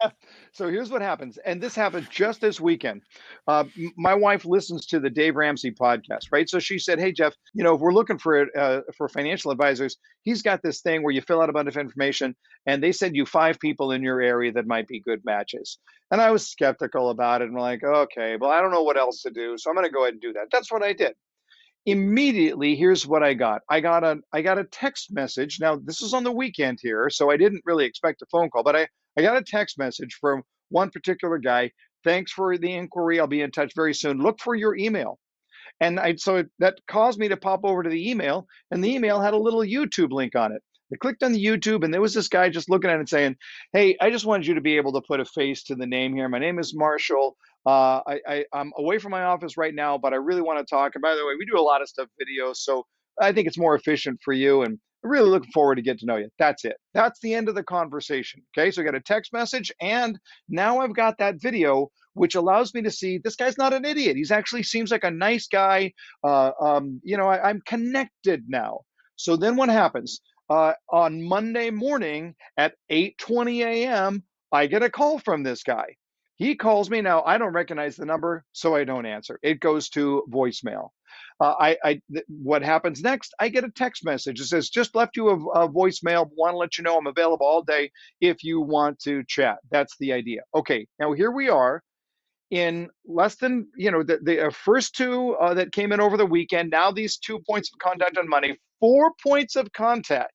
so 0.58 0.68
here's 0.68 0.90
what 0.90 1.02
happens, 1.02 1.38
and 1.38 1.62
this 1.62 1.76
happened 1.76 2.08
just 2.10 2.40
this 2.40 2.60
weekend. 2.60 3.02
Uh, 3.46 3.62
my 3.96 4.12
wife 4.12 4.44
listens 4.44 4.86
to 4.86 4.98
the 4.98 5.08
Dave 5.08 5.36
Ramsey 5.36 5.70
podcast, 5.70 6.32
right? 6.32 6.50
So 6.50 6.58
she 6.58 6.80
said, 6.80 6.98
"Hey 6.98 7.12
Jeff, 7.12 7.32
you 7.54 7.62
know, 7.62 7.76
if 7.76 7.80
we're 7.80 7.94
looking 7.94 8.18
for 8.18 8.48
uh, 8.58 8.80
for 8.96 9.08
financial 9.08 9.52
advisors, 9.52 9.98
he's 10.22 10.42
got 10.42 10.60
this 10.60 10.80
thing 10.80 11.04
where 11.04 11.14
you 11.14 11.20
fill 11.20 11.40
out 11.40 11.48
a 11.48 11.52
bunch 11.52 11.68
of 11.68 11.76
information, 11.76 12.34
and 12.66 12.82
they 12.82 12.90
send 12.90 13.14
you 13.14 13.24
five 13.24 13.60
people 13.60 13.92
in 13.92 14.02
your 14.02 14.20
area 14.20 14.50
that 14.50 14.66
might 14.66 14.88
be 14.88 14.98
good 14.98 15.24
matches." 15.24 15.78
And 16.10 16.20
I 16.20 16.32
was 16.32 16.48
skeptical 16.48 17.10
about 17.10 17.40
it, 17.40 17.50
and 17.50 17.56
like, 17.56 17.84
okay, 17.84 18.36
well, 18.36 18.50
I 18.50 18.60
don't 18.60 18.72
know 18.72 18.82
what 18.82 18.98
else 18.98 19.22
to 19.22 19.30
do, 19.30 19.56
so 19.58 19.70
I'm 19.70 19.76
going 19.76 19.86
to 19.86 19.92
go 19.92 20.02
ahead 20.02 20.14
and 20.14 20.20
do 20.20 20.32
that. 20.32 20.48
That's 20.50 20.72
what 20.72 20.82
I 20.82 20.92
did 20.92 21.14
immediately 21.86 22.76
here's 22.76 23.06
what 23.06 23.22
i 23.22 23.32
got 23.32 23.62
i 23.70 23.80
got 23.80 24.04
a 24.04 24.18
i 24.32 24.42
got 24.42 24.58
a 24.58 24.64
text 24.64 25.10
message 25.10 25.58
now 25.58 25.76
this 25.76 26.02
is 26.02 26.12
on 26.12 26.22
the 26.22 26.30
weekend 26.30 26.78
here 26.82 27.08
so 27.08 27.30
i 27.30 27.36
didn't 27.36 27.62
really 27.64 27.86
expect 27.86 28.20
a 28.20 28.26
phone 28.26 28.50
call 28.50 28.62
but 28.62 28.76
i 28.76 28.86
i 29.18 29.22
got 29.22 29.36
a 29.36 29.42
text 29.42 29.78
message 29.78 30.16
from 30.20 30.42
one 30.70 30.90
particular 30.90 31.38
guy 31.38 31.70
thanks 32.04 32.32
for 32.32 32.56
the 32.56 32.72
inquiry 32.72 33.20
i'll 33.20 33.26
be 33.26 33.42
in 33.42 33.50
touch 33.50 33.72
very 33.74 33.94
soon 33.94 34.18
look 34.18 34.40
for 34.40 34.54
your 34.54 34.76
email 34.76 35.18
and 35.80 36.00
I, 36.00 36.16
so 36.16 36.44
that 36.58 36.78
caused 36.90 37.20
me 37.20 37.28
to 37.28 37.36
pop 37.36 37.60
over 37.64 37.82
to 37.82 37.90
the 37.90 38.10
email 38.10 38.46
and 38.70 38.82
the 38.82 38.94
email 38.94 39.20
had 39.20 39.34
a 39.34 39.38
little 39.38 39.60
youtube 39.60 40.12
link 40.12 40.34
on 40.34 40.52
it 40.52 40.62
I 40.92 40.96
clicked 40.96 41.22
on 41.22 41.32
the 41.32 41.44
YouTube 41.44 41.84
and 41.84 41.92
there 41.92 42.00
was 42.00 42.14
this 42.14 42.28
guy 42.28 42.48
just 42.48 42.70
looking 42.70 42.90
at 42.90 43.00
it 43.00 43.08
saying, 43.08 43.36
Hey, 43.72 43.96
I 44.00 44.10
just 44.10 44.24
wanted 44.24 44.46
you 44.46 44.54
to 44.54 44.60
be 44.60 44.76
able 44.76 44.92
to 44.94 45.02
put 45.06 45.20
a 45.20 45.24
face 45.24 45.62
to 45.64 45.74
the 45.74 45.86
name 45.86 46.14
here. 46.14 46.28
My 46.28 46.38
name 46.38 46.58
is 46.58 46.74
Marshall. 46.74 47.36
Uh, 47.66 48.00
I, 48.06 48.20
I, 48.26 48.44
I'm 48.54 48.72
away 48.78 48.98
from 48.98 49.10
my 49.10 49.24
office 49.24 49.58
right 49.58 49.74
now, 49.74 49.98
but 49.98 50.14
I 50.14 50.16
really 50.16 50.40
want 50.40 50.58
to 50.58 50.64
talk. 50.64 50.94
And 50.94 51.02
by 51.02 51.14
the 51.14 51.26
way, 51.26 51.34
we 51.38 51.44
do 51.44 51.58
a 51.58 51.60
lot 51.60 51.82
of 51.82 51.88
stuff 51.88 52.08
video, 52.18 52.52
so 52.54 52.86
I 53.20 53.32
think 53.32 53.46
it's 53.46 53.58
more 53.58 53.74
efficient 53.74 54.20
for 54.24 54.32
you. 54.32 54.62
And 54.62 54.78
really 55.02 55.28
looking 55.28 55.52
forward 55.52 55.76
to 55.76 55.82
get 55.82 55.98
to 56.00 56.06
know 56.06 56.16
you. 56.16 56.28
That's 56.38 56.64
it. 56.64 56.76
That's 56.94 57.20
the 57.20 57.34
end 57.34 57.48
of 57.48 57.54
the 57.54 57.62
conversation. 57.62 58.42
Okay. 58.56 58.70
So 58.70 58.82
I 58.82 58.84
got 58.84 58.94
a 58.94 59.00
text 59.00 59.32
message 59.32 59.72
and 59.80 60.18
now 60.48 60.80
I've 60.80 60.94
got 60.94 61.18
that 61.18 61.40
video, 61.40 61.90
which 62.14 62.34
allows 62.34 62.74
me 62.74 62.82
to 62.82 62.90
see 62.90 63.18
this 63.18 63.36
guy's 63.36 63.58
not 63.58 63.72
an 63.72 63.84
idiot. 63.84 64.16
He's 64.16 64.32
actually 64.32 64.64
seems 64.64 64.90
like 64.90 65.04
a 65.04 65.10
nice 65.10 65.46
guy. 65.46 65.92
Uh, 66.24 66.50
um, 66.60 67.00
you 67.04 67.16
know, 67.16 67.28
I, 67.28 67.48
I'm 67.48 67.60
connected 67.64 68.44
now. 68.48 68.80
So 69.16 69.36
then 69.36 69.56
what 69.56 69.68
happens? 69.68 70.20
Uh, 70.50 70.72
on 70.90 71.22
Monday 71.22 71.70
morning 71.70 72.34
at 72.56 72.74
8:20 72.90 73.66
a.m., 73.66 74.22
I 74.50 74.66
get 74.66 74.82
a 74.82 74.88
call 74.88 75.18
from 75.18 75.42
this 75.42 75.62
guy. 75.62 75.96
He 76.36 76.54
calls 76.54 76.88
me 76.88 77.02
now. 77.02 77.22
I 77.22 77.36
don't 77.36 77.52
recognize 77.52 77.96
the 77.96 78.06
number, 78.06 78.44
so 78.52 78.74
I 78.74 78.84
don't 78.84 79.06
answer. 79.06 79.38
It 79.42 79.60
goes 79.60 79.88
to 79.90 80.24
voicemail. 80.30 80.90
Uh, 81.40 81.54
I, 81.60 81.78
I 81.84 82.02
th- 82.12 82.24
what 82.28 82.62
happens 82.62 83.02
next? 83.02 83.34
I 83.40 83.48
get 83.48 83.64
a 83.64 83.70
text 83.70 84.04
message. 84.04 84.40
It 84.40 84.46
says, 84.46 84.70
"Just 84.70 84.94
left 84.96 85.16
you 85.16 85.28
a, 85.30 85.34
a 85.64 85.68
voicemail. 85.68 86.28
Want 86.36 86.54
to 86.54 86.58
let 86.58 86.78
you 86.78 86.84
know 86.84 86.98
I'm 86.98 87.06
available 87.08 87.46
all 87.46 87.62
day 87.62 87.92
if 88.20 88.44
you 88.44 88.60
want 88.60 89.00
to 89.00 89.24
chat." 89.28 89.58
That's 89.70 89.96
the 90.00 90.12
idea. 90.14 90.42
Okay, 90.54 90.86
now 91.00 91.12
here 91.12 91.30
we 91.32 91.48
are 91.50 91.82
in 92.50 92.90
less 93.06 93.36
than 93.36 93.68
you 93.76 93.90
know 93.92 94.02
the, 94.04 94.20
the 94.22 94.48
uh, 94.48 94.50
first 94.50 94.96
two 94.96 95.36
uh, 95.40 95.54
that 95.54 95.72
came 95.72 95.92
in 95.92 96.00
over 96.00 96.16
the 96.18 96.26
weekend. 96.26 96.70
Now 96.70 96.92
these 96.92 97.18
two 97.18 97.40
points 97.48 97.70
of 97.72 97.78
contact 97.80 98.18
on 98.18 98.28
money, 98.28 98.58
four 98.80 99.12
points 99.22 99.56
of 99.56 99.72
contact 99.72 100.34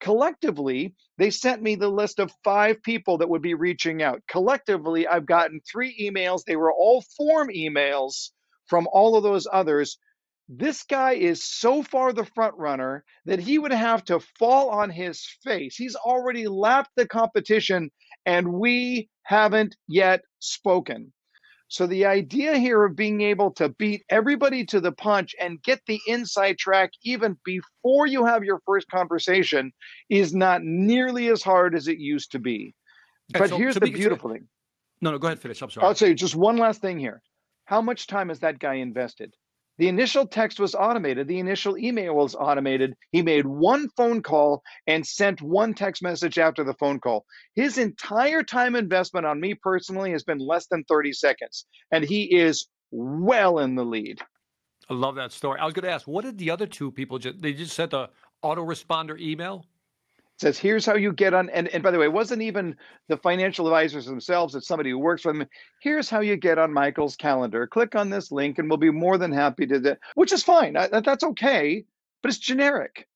Collectively, 0.00 0.94
they 1.18 1.30
sent 1.30 1.62
me 1.62 1.74
the 1.74 1.88
list 1.88 2.18
of 2.18 2.32
five 2.44 2.82
people 2.82 3.18
that 3.18 3.28
would 3.30 3.40
be 3.42 3.54
reaching 3.54 4.02
out. 4.02 4.20
Collectively, 4.28 5.06
I've 5.06 5.26
gotten 5.26 5.60
three 5.60 5.96
emails. 6.00 6.44
They 6.44 6.56
were 6.56 6.72
all 6.72 7.02
form 7.16 7.48
emails 7.48 8.30
from 8.66 8.88
all 8.92 9.16
of 9.16 9.22
those 9.22 9.46
others. 9.50 9.98
This 10.52 10.82
guy 10.82 11.12
is 11.12 11.44
so 11.44 11.80
far 11.80 12.12
the 12.12 12.24
front 12.24 12.56
runner 12.56 13.04
that 13.24 13.38
he 13.38 13.60
would 13.60 13.72
have 13.72 14.04
to 14.06 14.18
fall 14.36 14.70
on 14.70 14.90
his 14.90 15.24
face. 15.44 15.76
He's 15.76 15.94
already 15.94 16.48
lapped 16.48 16.90
the 16.96 17.06
competition, 17.06 17.92
and 18.26 18.54
we 18.54 19.08
haven't 19.22 19.76
yet 19.86 20.22
spoken. 20.40 21.12
So 21.68 21.86
the 21.86 22.04
idea 22.06 22.58
here 22.58 22.84
of 22.84 22.96
being 22.96 23.20
able 23.20 23.52
to 23.52 23.68
beat 23.68 24.02
everybody 24.10 24.64
to 24.66 24.80
the 24.80 24.90
punch 24.90 25.36
and 25.40 25.62
get 25.62 25.82
the 25.86 26.00
inside 26.08 26.58
track 26.58 26.90
even 27.04 27.38
before 27.44 28.08
you 28.08 28.24
have 28.24 28.42
your 28.42 28.60
first 28.66 28.88
conversation 28.90 29.70
is 30.08 30.34
not 30.34 30.64
nearly 30.64 31.28
as 31.28 31.44
hard 31.44 31.76
as 31.76 31.86
it 31.86 31.98
used 31.98 32.32
to 32.32 32.40
be. 32.40 32.74
But 33.32 33.50
so, 33.50 33.56
here's 33.56 33.74
so 33.74 33.80
the 33.80 33.92
beautiful 33.92 34.32
thing. 34.32 34.48
No, 35.00 35.12
no, 35.12 35.18
go 35.18 35.28
ahead, 35.28 35.38
finish. 35.38 35.62
I'm 35.62 35.70
sorry. 35.70 35.86
I'll 35.86 35.94
say 35.94 36.12
just 36.12 36.34
one 36.34 36.56
last 36.56 36.80
thing 36.80 36.98
here. 36.98 37.22
How 37.66 37.80
much 37.80 38.08
time 38.08 38.30
has 38.30 38.40
that 38.40 38.58
guy 38.58 38.74
invested? 38.74 39.32
The 39.80 39.88
initial 39.88 40.26
text 40.26 40.60
was 40.60 40.74
automated. 40.74 41.26
The 41.26 41.38
initial 41.38 41.78
email 41.78 42.14
was 42.14 42.34
automated. 42.34 42.94
He 43.12 43.22
made 43.22 43.46
one 43.46 43.88
phone 43.96 44.20
call 44.22 44.62
and 44.86 45.06
sent 45.06 45.40
one 45.40 45.72
text 45.72 46.02
message 46.02 46.38
after 46.38 46.62
the 46.62 46.74
phone 46.74 47.00
call. 47.00 47.24
His 47.54 47.78
entire 47.78 48.42
time 48.42 48.76
investment 48.76 49.24
on 49.24 49.40
me 49.40 49.54
personally 49.54 50.10
has 50.12 50.22
been 50.22 50.36
less 50.36 50.66
than 50.66 50.84
30 50.84 51.14
seconds, 51.14 51.64
and 51.90 52.04
he 52.04 52.24
is 52.24 52.66
well 52.90 53.58
in 53.58 53.74
the 53.74 53.82
lead. 53.82 54.20
I 54.90 54.92
love 54.92 55.14
that 55.14 55.32
story. 55.32 55.58
I 55.58 55.64
was 55.64 55.72
going 55.72 55.84
to 55.84 55.92
ask, 55.92 56.06
what 56.06 56.26
did 56.26 56.36
the 56.36 56.50
other 56.50 56.66
two 56.66 56.92
people 56.92 57.18
just? 57.18 57.40
They 57.40 57.54
just 57.54 57.74
sent 57.74 57.94
a 57.94 58.10
autoresponder 58.44 59.18
email 59.18 59.64
says 60.40 60.58
here's 60.58 60.86
how 60.86 60.94
you 60.94 61.12
get 61.12 61.34
on 61.34 61.50
and, 61.50 61.68
and 61.68 61.82
by 61.82 61.90
the 61.90 61.98
way 61.98 62.06
it 62.06 62.12
wasn't 62.12 62.40
even 62.40 62.74
the 63.08 63.16
financial 63.18 63.66
advisors 63.66 64.06
themselves 64.06 64.54
it's 64.54 64.66
somebody 64.66 64.90
who 64.90 64.98
works 64.98 65.22
for 65.22 65.32
them. 65.32 65.46
Here's 65.82 66.08
how 66.08 66.20
you 66.20 66.36
get 66.36 66.58
on 66.58 66.72
michael's 66.72 67.16
calendar. 67.16 67.66
Click 67.66 67.94
on 67.94 68.10
this 68.10 68.32
link 68.32 68.58
and 68.58 68.68
we'll 68.68 68.78
be 68.78 68.90
more 68.90 69.18
than 69.18 69.32
happy 69.32 69.66
to 69.66 69.78
do 69.78 69.96
which 70.14 70.32
is 70.32 70.42
fine 70.42 70.76
I, 70.76 70.88
that's 71.00 71.24
okay 71.24 71.84
but 72.22 72.30
it's 72.30 72.38
generic. 72.38 73.06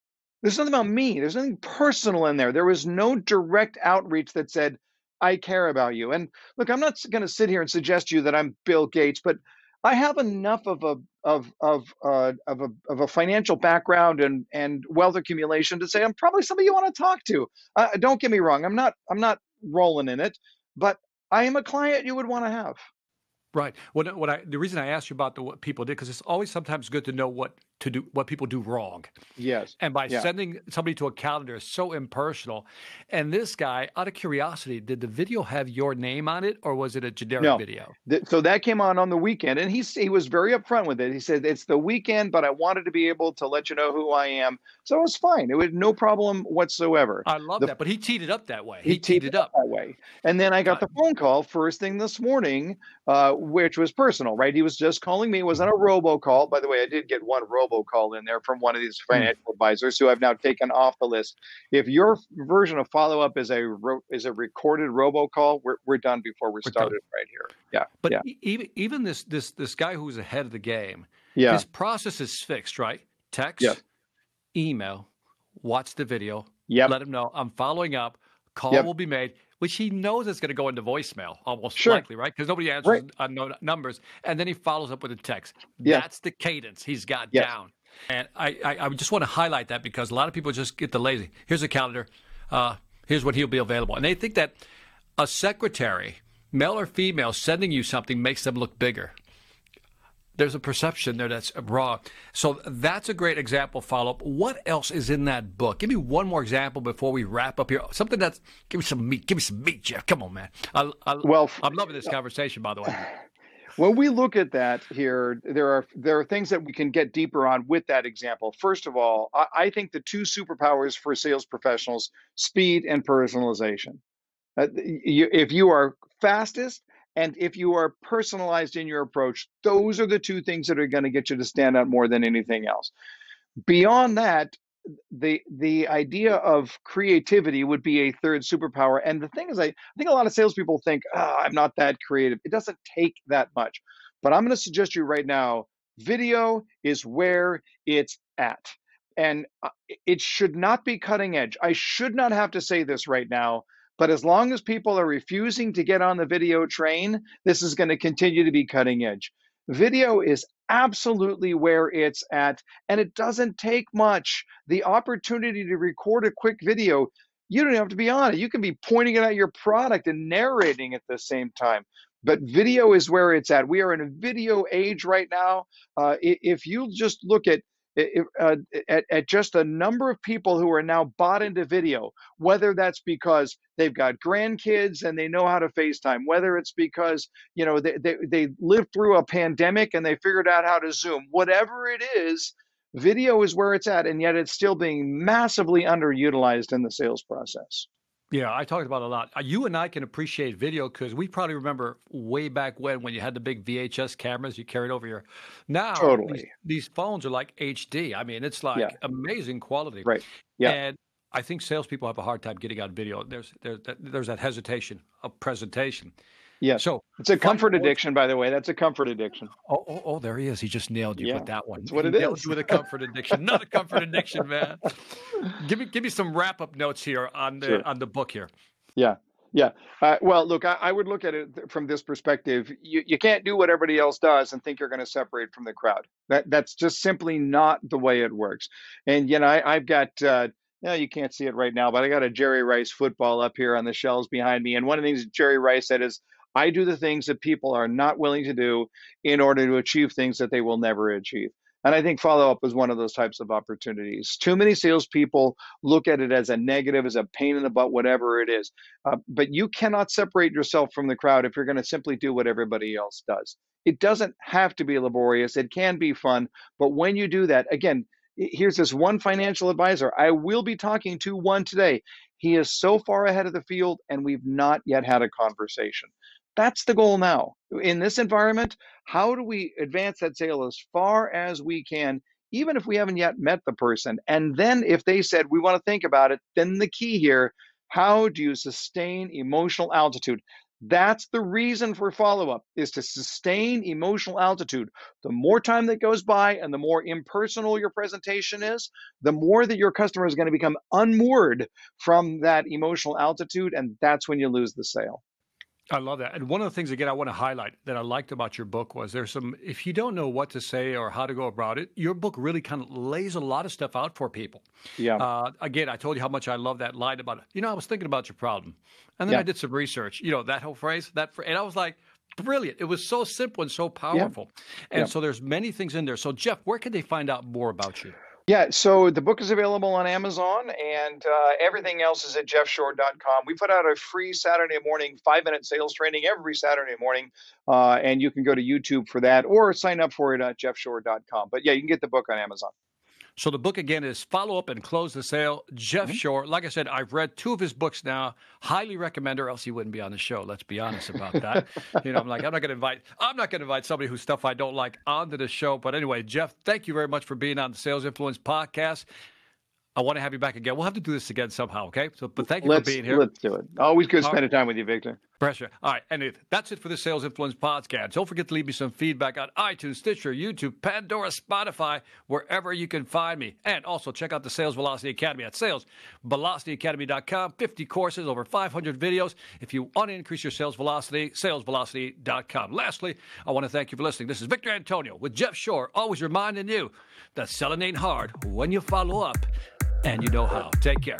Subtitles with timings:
[0.43, 2.53] There's nothing about me there's nothing personal in there.
[2.53, 4.79] There was no direct outreach that said
[5.21, 8.17] i care about you and look i'm not going to sit here and suggest to
[8.17, 9.39] you that i'm bill gates but
[9.85, 14.47] I have enough of a of of uh, of a of a financial background and
[14.53, 17.47] and wealth accumulation to say I'm probably somebody you want to talk to.
[17.77, 18.65] Uh, don't get me wrong.
[18.65, 20.39] I'm not I'm not rolling in it,
[20.77, 20.99] but
[21.31, 22.77] I am a client you would want to have.
[23.55, 23.75] Right.
[23.93, 26.23] What what I the reason I asked you about the what people did because it's
[26.23, 29.05] always sometimes good to know what to do what people do wrong.
[29.37, 29.77] Yes.
[29.81, 30.23] And by yeah.
[30.23, 32.67] sending somebody to a calendar is so impersonal.
[33.11, 36.75] And this guy, out of curiosity, did the video have your name on it or
[36.75, 37.59] was it a generic no.
[37.59, 37.95] video?
[38.27, 41.13] so that came on on the weekend and he he was very upfront with it.
[41.13, 43.93] He said it's the weekend but I wanted to be able to let you know
[43.93, 44.59] who I am.
[44.85, 45.51] So it was fine.
[45.51, 47.23] It was no problem whatsoever.
[47.27, 47.79] I love the, that.
[47.79, 48.81] But he teed it up that way.
[48.83, 49.53] He, he teed, it up.
[49.55, 49.95] that way.
[50.25, 54.37] And then I got the phone call first thing this morning uh, which was personal,
[54.37, 54.55] right?
[54.55, 55.41] He was just calling me.
[55.41, 56.49] It wasn't a robocall.
[56.49, 57.43] By the way, I did get one
[57.75, 59.15] robocall in there from one of these hmm.
[59.15, 61.39] financial advisors who I've now taken off the list.
[61.73, 63.77] If your version of follow up is a
[64.11, 67.49] is a recorded robocall, we're we're done before we started right here.
[67.73, 68.21] Yeah, but yeah.
[68.43, 72.41] even even this this this guy who's ahead of the game, yeah, his process is
[72.41, 73.01] fixed, right?
[73.33, 73.83] Text,
[74.57, 75.09] email,
[75.63, 76.91] watch the video, yep.
[76.91, 78.19] let him know I'm following up.
[78.55, 78.85] Call yep.
[78.85, 81.95] will be made which he knows is going to go into voicemail almost sure.
[81.95, 82.35] likely, right?
[82.35, 83.11] Because nobody answers right.
[83.19, 85.55] on no numbers, and then he follows up with a text.
[85.79, 87.47] That's the cadence he's got yes.
[87.47, 87.73] down.
[88.11, 90.77] And I, I, I, just want to highlight that because a lot of people just
[90.77, 91.31] get the lazy.
[91.47, 92.09] Here's a calendar.
[92.51, 94.53] Uh, here's when he'll be available, and they think that
[95.17, 96.17] a secretary,
[96.53, 99.13] male or female, sending you something makes them look bigger
[100.37, 102.01] there's a perception there that's wrong.
[102.33, 104.23] So that's a great example follow up.
[104.23, 105.79] What else is in that book?
[105.79, 107.83] Give me one more example before we wrap up here.
[107.93, 109.27] Something that's give me some meat.
[109.27, 110.07] Give me some meat, Jeff.
[110.07, 110.49] Come on, man.
[110.75, 112.95] I, I, well, I'm loving this conversation, by the way.
[113.77, 117.13] When we look at that here, there are there are things that we can get
[117.13, 118.55] deeper on with that example.
[118.61, 123.99] First of all, I, I think the two superpowers for sales professionals: speed and personalization.
[124.57, 126.85] Uh, you, if you are fastest
[127.17, 130.87] and if you are personalized in your approach, those are the two things that are
[130.87, 132.91] going to get you to stand out more than anything else.
[133.67, 134.57] Beyond that,
[135.11, 139.01] the the idea of creativity would be a third superpower.
[139.05, 141.73] And the thing is, I, I think a lot of salespeople think, oh, I'm not
[141.77, 142.39] that creative.
[142.45, 143.81] It doesn't take that much.
[144.23, 145.67] But I'm going to suggest you right now,
[145.99, 148.61] video is where it's at.
[149.17, 149.69] And uh,
[150.07, 151.57] it should not be cutting edge.
[151.63, 153.65] I should not have to say this right now,
[153.99, 157.75] but as long as people are refusing to get on the video train, this is
[157.75, 159.33] going to continue to be cutting edge.
[159.69, 164.45] Video is absolutely where it's at, and it doesn't take much.
[164.67, 167.09] The opportunity to record a quick video,
[167.49, 168.39] you don't have to be on it.
[168.39, 171.85] You can be pointing it at your product and narrating at the same time.
[172.25, 173.69] But video is where it's at.
[173.69, 175.67] We are in a video age right now.
[175.97, 177.61] Uh, if you just look at
[177.99, 178.57] uh,
[178.89, 183.01] at, at just the number of people who are now bought into video, whether that's
[183.01, 187.81] because they've got grandkids and they know how to FaceTime, whether it's because you know
[187.81, 191.89] they, they, they lived through a pandemic and they figured out how to Zoom, whatever
[191.89, 192.55] it is,
[192.95, 197.23] video is where it's at, and yet it's still being massively underutilized in the sales
[197.23, 197.87] process.
[198.35, 199.31] Yeah, I talked about a lot.
[199.37, 203.15] Uh, you and I can appreciate video because we probably remember way back when when
[203.15, 205.23] you had the big VHS cameras you carried over your.
[205.69, 206.33] Now, totally.
[206.33, 208.13] these, these phones are like HD.
[208.13, 208.91] I mean, it's like yeah.
[209.03, 210.03] amazing quality.
[210.05, 210.25] Right.
[210.59, 210.71] Yeah.
[210.71, 210.97] And
[211.33, 213.23] I think salespeople have a hard time getting on video.
[213.23, 216.13] There's there's there's that hesitation of presentation.
[216.65, 216.79] Yeah.
[216.79, 218.49] So it's a comfort addiction, by the way.
[218.49, 219.51] That's a comfort addiction.
[219.69, 220.61] Oh, oh, oh there he is.
[220.61, 221.81] He just nailed you yeah, with that one.
[221.81, 222.43] That's what he it nailed.
[222.43, 224.79] You with a comfort addiction, not a comfort addiction, man.
[225.69, 227.87] Give me give me some wrap up notes here on the Sure.
[227.87, 228.49] on the book here.
[228.95, 229.17] Yeah.
[229.53, 229.71] Yeah.
[230.01, 232.73] Uh, well, look, I, I would look at it from this perspective.
[232.83, 235.65] You, you can't do what everybody else does and think you're going to separate from
[235.65, 236.07] the crowd.
[236.29, 238.69] That that's just simply not the way it works.
[239.07, 240.23] And you know, I, I've got.
[240.23, 240.49] Uh,
[240.83, 243.55] no, you can't see it right now, but I got a Jerry Rice football up
[243.57, 244.75] here on the shelves behind me.
[244.77, 246.21] And one of the things Jerry Rice said is,
[246.55, 248.87] I do the things that people are not willing to do
[249.25, 251.51] in order to achieve things that they will never achieve.
[251.85, 254.39] And I think follow up is one of those types of opportunities.
[254.41, 257.93] Too many salespeople look at it as a negative, as a pain in the butt,
[257.93, 258.73] whatever it is.
[259.05, 262.33] Uh, but you cannot separate yourself from the crowd if you're going to simply do
[262.33, 263.59] what everybody else does.
[263.85, 266.49] It doesn't have to be laborious, it can be fun.
[266.79, 270.11] But when you do that, again, here's this one financial advisor.
[270.19, 272.03] I will be talking to one today.
[272.39, 276.09] He is so far ahead of the field, and we've not yet had a conversation.
[276.57, 277.55] That's the goal now.
[277.83, 282.77] In this environment, how do we advance that sale as far as we can, even
[282.77, 284.19] if we haven't yet met the person?
[284.29, 287.53] And then if they said, we want to think about it, then the key here
[287.95, 290.41] how do you sustain emotional altitude?
[290.81, 294.89] That's the reason for follow up is to sustain emotional altitude.
[295.23, 298.91] The more time that goes by and the more impersonal your presentation is,
[299.23, 303.73] the more that your customer is going to become unmoored from that emotional altitude.
[303.75, 305.23] And that's when you lose the sale.
[305.91, 306.35] I love that.
[306.35, 308.65] And one of the things, again, I want to highlight that I liked about your
[308.65, 311.47] book was there's some, if you don't know what to say or how to go
[311.47, 314.63] about it, your book really kind of lays a lot of stuff out for people.
[314.97, 315.17] Yeah.
[315.17, 317.45] Uh, again, I told you how much I love that line about, it.
[317.53, 318.75] you know, I was thinking about your problem.
[319.19, 319.41] And then Yeah.
[319.41, 321.97] I did some research, you know, that whole phrase, that, and I was like,
[322.43, 322.79] brilliant.
[322.81, 324.51] It was so simple and so powerful.
[324.91, 325.05] And Yeah.
[325.07, 326.17] so there's many things in there.
[326.17, 328.15] So, Jeff, where can they find out more about you?
[328.47, 333.45] Yeah, so the book is available on Amazon and uh, everything else is at jeffshore.com.
[333.47, 337.31] We put out a free Saturday morning five minute sales training every Saturday morning,
[337.67, 340.59] uh, and you can go to YouTube for that or sign up for it at
[340.59, 341.49] jeffshore.com.
[341.51, 342.69] But yeah, you can get the book on Amazon.
[343.37, 345.65] So the book again is Follow Up and Close the Sale.
[345.75, 346.13] Jeff Mm-hmm.
[346.15, 346.47] Shore.
[346.47, 348.37] Like I said, I've read two of his books now.
[348.63, 350.43] Highly recommend, or else he wouldn't be on the show.
[350.43, 351.67] Let's be honest about that.
[352.05, 353.03] you know, I'm like, I'm not going to invite.
[353.19, 355.79] I'm not going to invite somebody whose stuff I don't like onto the show.
[355.79, 359.07] But anyway, Jeff, thank you very much for being on the Sales Influence podcast.
[359.97, 360.77] I want to have you back again.
[360.77, 362.11] We'll have to do this again somehow, okay?
[362.15, 363.19] So, but thank you Let's, for being here.
[363.19, 363.65] let's do it.
[363.79, 365.19] Always good All spending time with you, Victor.
[365.45, 365.71] Pressure.
[365.83, 366.03] All right.
[366.11, 368.13] And if that's it for the Sales Influence podcast.
[368.13, 372.89] Don't forget to leave me some feedback on iTunes, Stitcher, YouTube, Pandora, Spotify, wherever you
[372.89, 373.57] can find me.
[373.65, 377.53] And also check out the Sales Velocity Academy at salesvelocityacademy.com.
[377.59, 379.35] 50 courses, over 500 videos.
[379.61, 382.73] If you want to increase your sales velocity, salesvelocity.com.
[382.73, 384.29] Lastly, I want to thank you for listening.
[384.29, 386.91] This is Victor Antonio with Jeff Shore, always reminding you
[387.35, 389.39] that selling ain't hard when you follow up
[390.05, 390.71] and you know how.
[390.81, 391.19] Take care.